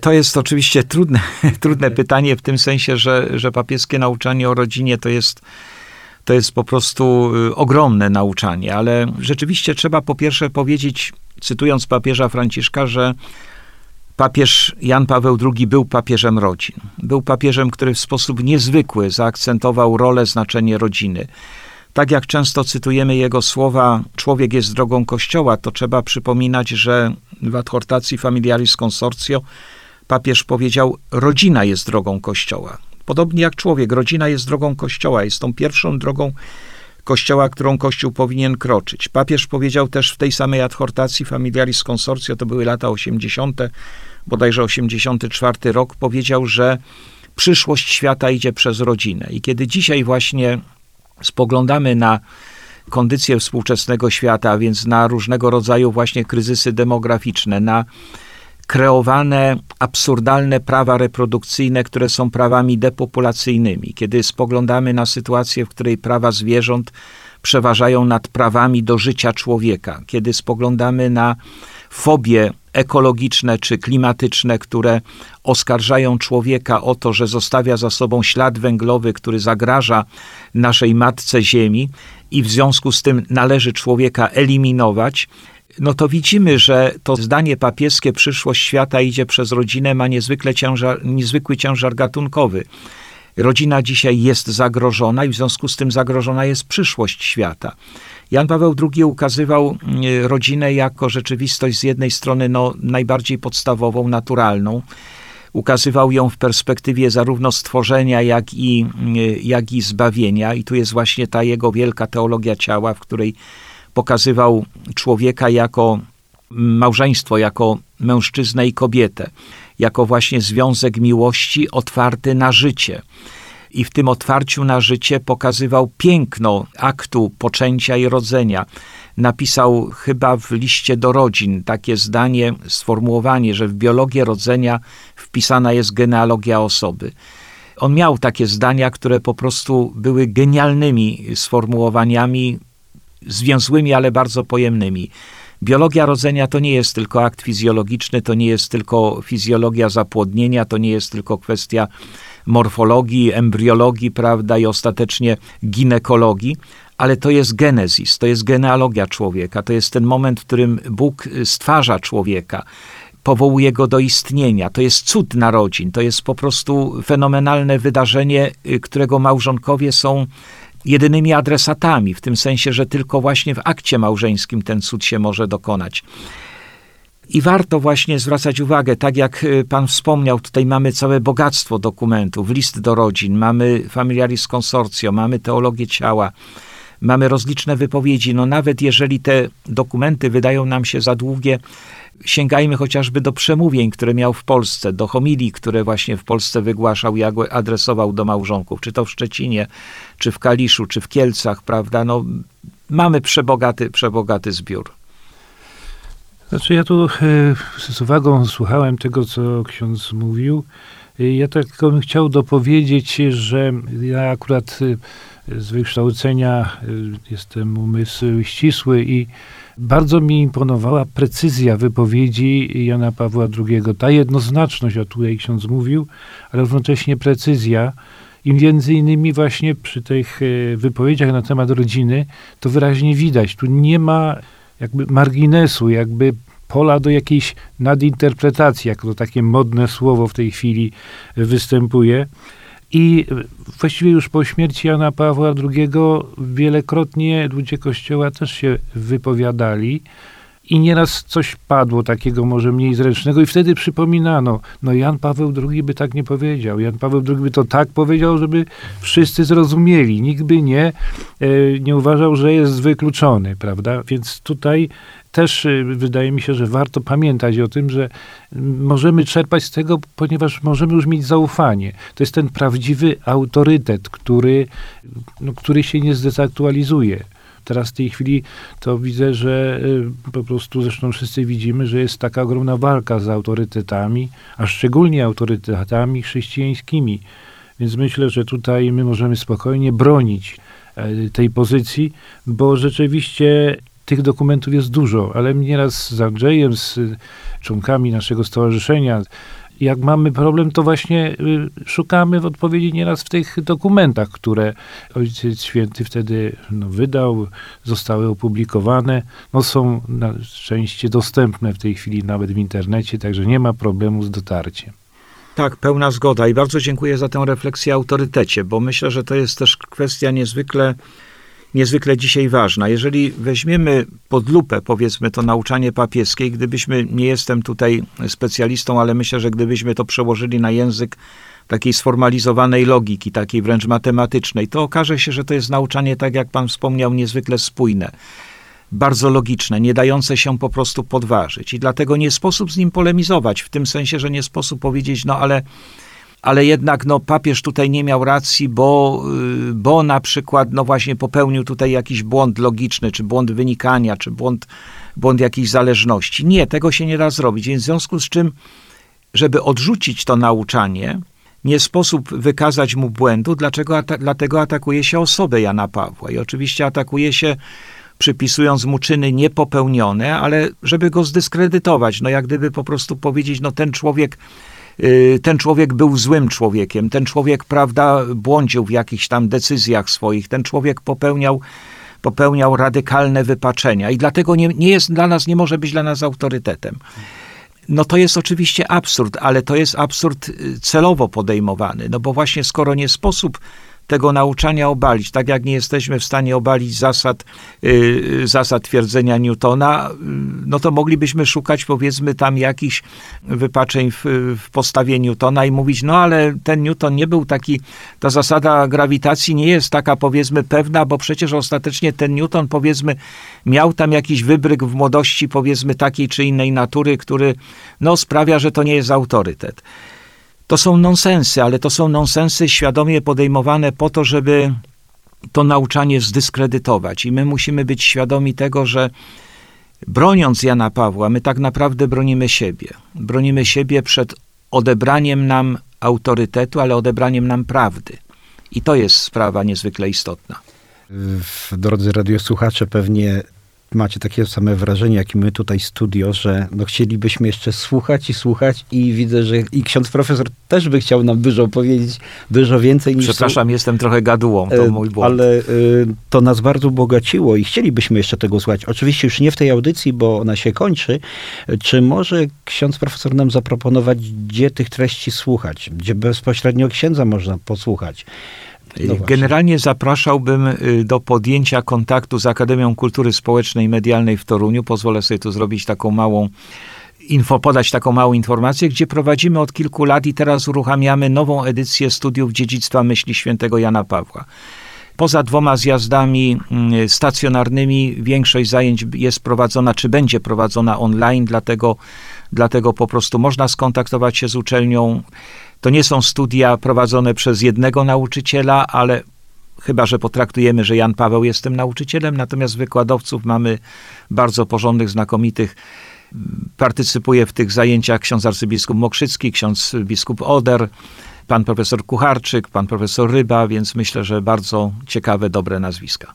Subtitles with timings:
[0.02, 1.20] To jest oczywiście trudne,
[1.60, 5.42] trudne pytanie w tym sensie, że, że papieskie nauczanie o rodzinie to jest,
[6.26, 12.30] to jest po prostu y, ogromne nauczanie, ale rzeczywiście trzeba po pierwsze powiedzieć, cytując papieża
[12.30, 13.14] Franciszka, że
[14.16, 16.76] papież Jan Paweł II był papieżem rodzin.
[16.98, 21.28] Był papieżem, który w sposób niezwykły zaakcentował rolę, znaczenie rodziny.
[21.94, 27.56] Tak jak często cytujemy jego słowa, człowiek jest drogą Kościoła, to trzeba przypominać, że w
[27.56, 29.42] adhortacji Familiaris Consortio
[30.12, 32.78] papież powiedział: Rodzina jest drogą Kościoła.
[33.06, 36.32] Podobnie jak człowiek, rodzina jest drogą Kościoła, jest tą pierwszą drogą
[37.04, 39.08] Kościoła, którą Kościół powinien kroczyć.
[39.08, 43.62] Papież powiedział też w tej samej adhortacji Familiaris Consortio, to były lata 80.,
[44.28, 46.78] bodajże 84 rok, powiedział, że
[47.36, 49.28] przyszłość świata idzie przez rodzinę.
[49.30, 50.60] I kiedy dzisiaj właśnie
[51.22, 52.20] spoglądamy na
[52.90, 57.86] kondycję współczesnego świata, a więc na różnego rodzaju właśnie kryzysy demograficzne, na
[58.72, 63.94] kreowane absurdalne prawa reprodukcyjne, które są prawami depopulacyjnymi.
[63.94, 66.92] Kiedy spoglądamy na sytuację, w której prawa zwierząt
[67.42, 71.36] przeważają nad prawami do życia człowieka, kiedy spoglądamy na
[71.90, 75.02] fobie ekologiczne czy klimatyczne, które
[75.44, 80.06] oskarżają człowieka o to, że zostawia za sobą ślad węglowy, który zagraża
[80.54, 81.90] naszej matce Ziemi
[82.32, 85.28] i w związku z tym należy człowieka eliminować,
[85.80, 91.06] no to widzimy, że to zdanie papieskie, przyszłość świata idzie przez rodzinę, ma niezwykle ciężar,
[91.06, 92.64] niezwykły ciężar gatunkowy.
[93.38, 97.76] Rodzina dzisiaj jest zagrożona i w związku z tym zagrożona jest przyszłość świata.
[98.32, 104.82] Jan Paweł II ukazywał mm, rodzinę jako rzeczywistość z jednej strony no, najbardziej podstawową, naturalną.
[105.54, 110.54] Ukazywał ją w perspektywie zarówno stworzenia, jak i, mm, jak i zbawienia.
[110.54, 113.36] I tu jest właśnie ta jego wielka teologia ciała, w której
[113.94, 116.00] pokazywał człowieka jako
[116.50, 119.30] małżeństwo, jako mężczyznę i kobietę,
[119.80, 123.02] jako właśnie związek miłości otwarty na życie.
[123.72, 128.66] I w tym otwarciu na życie pokazywał piękno aktu poczęcia i rodzenia.
[129.18, 134.80] Napisał chyba w liście do rodzin takie zdanie, sformułowanie, że w biologię rodzenia
[135.16, 137.12] wpisana jest genealogia osoby.
[137.78, 142.60] On miał takie zdania, które po prostu były genialnymi sformułowaniami
[143.28, 145.10] zwięzłymi, ale bardzo pojemnymi.
[145.64, 150.78] Biologia rodzenia to nie jest tylko akt fizjologiczny, to nie jest tylko fizjologia zapłodnienia, to
[150.78, 151.88] nie jest tylko kwestia
[152.46, 156.56] morfologii, embriologii, prawda, i ostatecznie ginekologii,
[156.98, 161.30] ale to jest genezis, to jest genealogia człowieka, to jest ten moment, w którym Bóg
[161.44, 162.64] stwarza człowieka
[163.24, 164.70] powołuje go do istnienia.
[164.70, 170.26] To jest cud narodzin, to jest po prostu fenomenalne wydarzenie, y, którego małżonkowie są
[170.86, 175.48] jedynymi adresatami, w tym sensie, że tylko właśnie w akcie małżeńskim ten cud się może
[175.48, 176.04] dokonać.
[177.30, 182.50] I warto właśnie zwracać uwagę, tak jak y, pan wspomniał, tutaj mamy całe bogactwo dokumentów,
[182.50, 186.32] list do rodzin, mamy familiaris consortio, mamy teologię ciała,
[187.02, 188.36] mamy rozliczne wypowiedzi.
[188.36, 191.60] No nawet jeżeli te dokumenty wydają nam się za długie,
[192.26, 197.18] sięgajmy chociażby do przemówień, które miał w Polsce, do homilii, które właśnie w Polsce wygłaszał
[197.18, 199.68] i adresował do małżonków, czy to w Szczecinie,
[200.18, 202.06] czy w Kaliszu, czy w Kielcach, prawda?
[202.06, 202.26] No,
[202.90, 204.92] mamy przebogaty, przebogaty zbiór.
[206.50, 207.10] Znaczy ja tu e,
[207.78, 210.64] z uwagą słuchałem tego, co ksiądz mówił.
[211.20, 214.98] E, ja tylko bym chciał dopowiedzieć, że ja akurat e,
[215.58, 216.78] z wykształcenia
[217.32, 219.28] jestem umysł ścisły i
[219.78, 223.82] bardzo mi imponowała precyzja wypowiedzi Jana Pawła II.
[223.98, 226.08] Ta jednoznaczność, o której ksiądz mówił,
[226.52, 227.94] ale równocześnie precyzja.
[228.46, 230.40] I między innymi właśnie przy tych
[230.76, 232.26] wypowiedziach na temat rodziny
[232.60, 233.56] to wyraźnie widać.
[233.56, 234.36] Tu nie ma
[234.80, 236.34] jakby marginesu, jakby
[236.68, 240.92] pola do jakiejś nadinterpretacji, jak to takie modne słowo w tej chwili
[241.38, 242.28] występuje.
[242.94, 243.26] I
[243.80, 245.90] właściwie już po śmierci Jana Pawła II
[246.38, 250.02] wielokrotnie ludzie Kościoła też się wypowiadali
[250.70, 255.84] i nieraz coś padło takiego może mniej zręcznego i wtedy przypominano, no Jan Paweł II
[255.84, 256.80] by tak nie powiedział.
[256.80, 258.66] Jan Paweł II by to tak powiedział, żeby
[259.00, 260.22] wszyscy zrozumieli.
[260.22, 260.94] Nikt by nie,
[261.40, 264.04] e, nie uważał, że jest wykluczony, prawda?
[264.08, 264.90] Więc tutaj
[265.32, 268.10] też e, wydaje mi się, że warto pamiętać o tym, że
[268.80, 271.92] możemy czerpać z tego, ponieważ możemy już mieć zaufanie.
[272.16, 274.68] To jest ten prawdziwy autorytet, który,
[275.42, 277.24] no, który się nie zdezaktualizuje.
[277.66, 278.44] Teraz w tej chwili
[278.80, 279.80] to widzę, że
[280.28, 285.26] y, po prostu zresztą wszyscy widzimy, że jest taka ogromna walka z autorytetami, a szczególnie
[285.26, 287.22] autorytetami chrześcijańskimi.
[287.80, 290.58] Więc myślę, że tutaj my możemy spokojnie bronić
[290.96, 292.14] e, tej pozycji,
[292.48, 293.78] bo rzeczywiście
[294.12, 297.00] tych dokumentów jest dużo, ale nieraz z Andrzejem, z
[297.62, 299.22] członkami naszego stowarzyszenia,
[299.80, 304.74] jak mamy problem, to właśnie y, szukamy w odpowiedzi nieraz w tych dokumentach, które
[305.16, 307.48] Ojciec Święty wtedy no, wydał,
[307.84, 309.22] zostały opublikowane.
[309.54, 314.24] No, są na szczęście dostępne w tej chwili nawet w internecie, także nie ma problemu
[314.24, 314.94] z dotarciem.
[315.56, 319.36] Tak, pełna zgoda i bardzo dziękuję za tę refleksję o autorytecie, bo myślę, że to
[319.36, 320.96] jest też kwestia niezwykle
[321.74, 322.90] niezwykle dzisiaj ważna.
[322.90, 329.40] Jeżeli weźmiemy pod lupę, powiedzmy, to nauczanie papieskie, gdybyśmy, nie jestem tutaj specjalistą, ale myślę,
[329.40, 331.18] że gdybyśmy to przełożyli na język
[331.68, 336.50] takiej sformalizowanej logiki, takiej wręcz matematycznej, to okaże się, że to jest nauczanie, tak jak
[336.50, 338.12] pan wspomniał, niezwykle spójne,
[338.92, 341.74] bardzo logiczne, nie dające się po prostu podważyć.
[341.74, 345.38] I dlatego nie sposób z nim polemizować, w tym sensie, że nie sposób powiedzieć, no
[345.38, 345.62] ale
[346.42, 349.24] ale jednak no, papież tutaj nie miał racji, bo,
[349.70, 354.32] y, bo na przykład no właśnie popełnił tutaj jakiś błąd logiczny, czy błąd wynikania, czy
[354.32, 354.68] błąd,
[355.18, 356.46] błąd jakiejś zależności.
[356.46, 357.68] Nie, tego się nie da zrobić.
[357.68, 358.52] Więc w związku z czym,
[359.34, 361.20] żeby odrzucić to nauczanie,
[361.64, 366.32] nie sposób wykazać mu błędu, dlaczego ata- dlatego atakuje się osobę Jana Pawła.
[366.32, 367.56] I oczywiście atakuje się
[368.18, 373.72] przypisując mu czyny niepopełnione, ale żeby go zdyskredytować, no jak gdyby po prostu powiedzieć, no
[373.72, 374.38] ten człowiek
[375.42, 380.64] ten człowiek był złym człowiekiem, ten człowiek, prawda, błądził w jakichś tam decyzjach swoich, ten
[380.64, 381.62] człowiek popełniał,
[382.22, 386.24] popełniał radykalne wypaczenia i dlatego nie, nie jest dla nas, nie może być dla nas
[386.24, 387.00] autorytetem.
[387.90, 392.64] No to jest oczywiście absurd, ale to jest absurd y, celowo podejmowany, no bo właśnie
[392.64, 393.60] skoro nie sposób
[394.12, 397.46] tego nauczania obalić, tak jak nie jesteśmy w stanie obalić zasad,
[397.82, 400.28] yy, zasad twierdzenia Newtona, yy,
[400.66, 403.04] no to moglibyśmy szukać powiedzmy tam jakichś
[403.44, 404.26] wypaczeń w,
[404.60, 407.82] w postawie Newtona i mówić, no ale ten Newton nie był taki,
[408.20, 413.16] ta zasada grawitacji nie jest taka powiedzmy pewna, bo przecież ostatecznie ten Newton powiedzmy
[413.66, 417.56] miał tam jakiś wybryk w młodości powiedzmy takiej czy innej natury, który
[418.02, 419.82] no sprawia, że to nie jest autorytet.
[420.72, 424.74] To są nonsensy, ale to są nonsensy świadomie podejmowane po to, żeby
[425.52, 427.26] to nauczanie zdyskredytować.
[427.26, 429.10] I my musimy być świadomi tego, że
[430.08, 432.88] broniąc Jana Pawła, my tak naprawdę bronimy siebie.
[433.16, 434.36] Bronimy siebie przed
[434.72, 438.18] odebraniem nam autorytetu, ale odebraniem nam prawdy.
[438.72, 440.60] I to jest sprawa niezwykle istotna.
[441.72, 443.44] Drodzy radiosłuchacze, pewnie
[443.96, 448.34] macie takie same wrażenie, jak i my tutaj studio, że no chcielibyśmy jeszcze słuchać i
[448.34, 452.20] słuchać i widzę, że i ksiądz profesor też by chciał nam dużo powiedzieć,
[452.52, 453.26] dużo więcej niż...
[453.26, 453.72] Przepraszam, są...
[453.72, 455.32] jestem trochę gadułą, to mój błąd.
[455.32, 458.86] Ale y, to nas bardzo ubogaciło i chcielibyśmy jeszcze tego słuchać.
[458.86, 461.20] Oczywiście już nie w tej audycji, bo ona się kończy.
[461.84, 465.90] Czy może ksiądz profesor nam zaproponować, gdzie tych treści słuchać?
[465.94, 468.26] Gdzie bezpośrednio księdza można posłuchać?
[469.00, 474.84] No Generalnie zapraszałbym y, do podjęcia kontaktu z Akademią Kultury Społecznej i Medialnej w Toruniu.
[474.84, 476.50] Pozwolę sobie tu zrobić taką małą
[477.30, 482.12] info, podać taką małą informację, gdzie prowadzimy od kilku lat i teraz uruchamiamy nową edycję
[482.12, 484.46] studiów dziedzictwa myśli świętego Jana Pawła.
[485.18, 491.96] Poza dwoma zjazdami mm, stacjonarnymi większość zajęć jest prowadzona, czy będzie prowadzona online, dlatego,
[492.52, 495.24] dlatego po prostu można skontaktować się z uczelnią.
[495.82, 499.24] To nie są studia prowadzone przez jednego nauczyciela, ale
[499.82, 503.78] chyba, że potraktujemy, że Jan Paweł jest tym nauczycielem, natomiast wykładowców mamy
[504.32, 505.76] bardzo porządnych, znakomitych.
[506.78, 510.90] Partycypuje w tych zajęciach ksiądz arcybiskup Mokrzycki, ksiądz biskup Oder,
[511.48, 516.34] pan profesor Kucharczyk, pan profesor Ryba, więc myślę, że bardzo ciekawe, dobre nazwiska.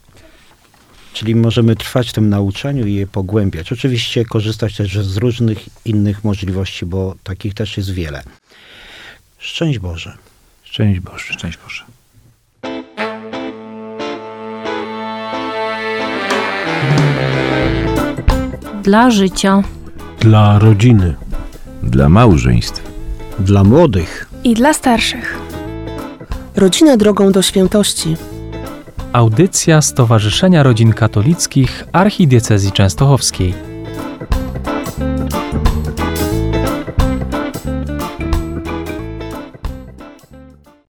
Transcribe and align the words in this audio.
Czyli 1.12 1.34
możemy 1.34 1.76
trwać 1.76 2.10
w 2.10 2.12
tym 2.12 2.28
nauczaniu 2.28 2.86
i 2.86 2.94
je 2.94 3.06
pogłębiać. 3.06 3.72
Oczywiście 3.72 4.24
korzystać 4.24 4.76
też 4.76 4.98
z 4.98 5.16
różnych 5.16 5.58
innych 5.84 6.24
możliwości, 6.24 6.86
bo 6.86 7.14
takich 7.24 7.54
też 7.54 7.76
jest 7.76 7.90
wiele. 7.90 8.22
Szczęść 9.38 9.78
Boże. 9.78 10.16
Szczęść 10.62 11.00
Boże. 11.00 11.34
Szczęść 11.34 11.58
Boże. 11.58 11.84
Dla 18.82 19.10
życia. 19.10 19.62
Dla 20.20 20.58
rodziny. 20.58 21.14
Dla 21.82 22.08
małżeństw. 22.08 22.82
Dla 23.38 23.64
młodych. 23.64 24.28
I 24.44 24.54
dla 24.54 24.72
starszych. 24.72 25.38
Rodzina 26.56 26.96
drogą 26.96 27.32
do 27.32 27.42
świętości. 27.42 28.16
Audycja 29.12 29.82
Stowarzyszenia 29.82 30.62
Rodzin 30.62 30.92
Katolickich 30.92 31.84
Archidiecezji 31.92 32.72
Częstochowskiej. 32.72 33.65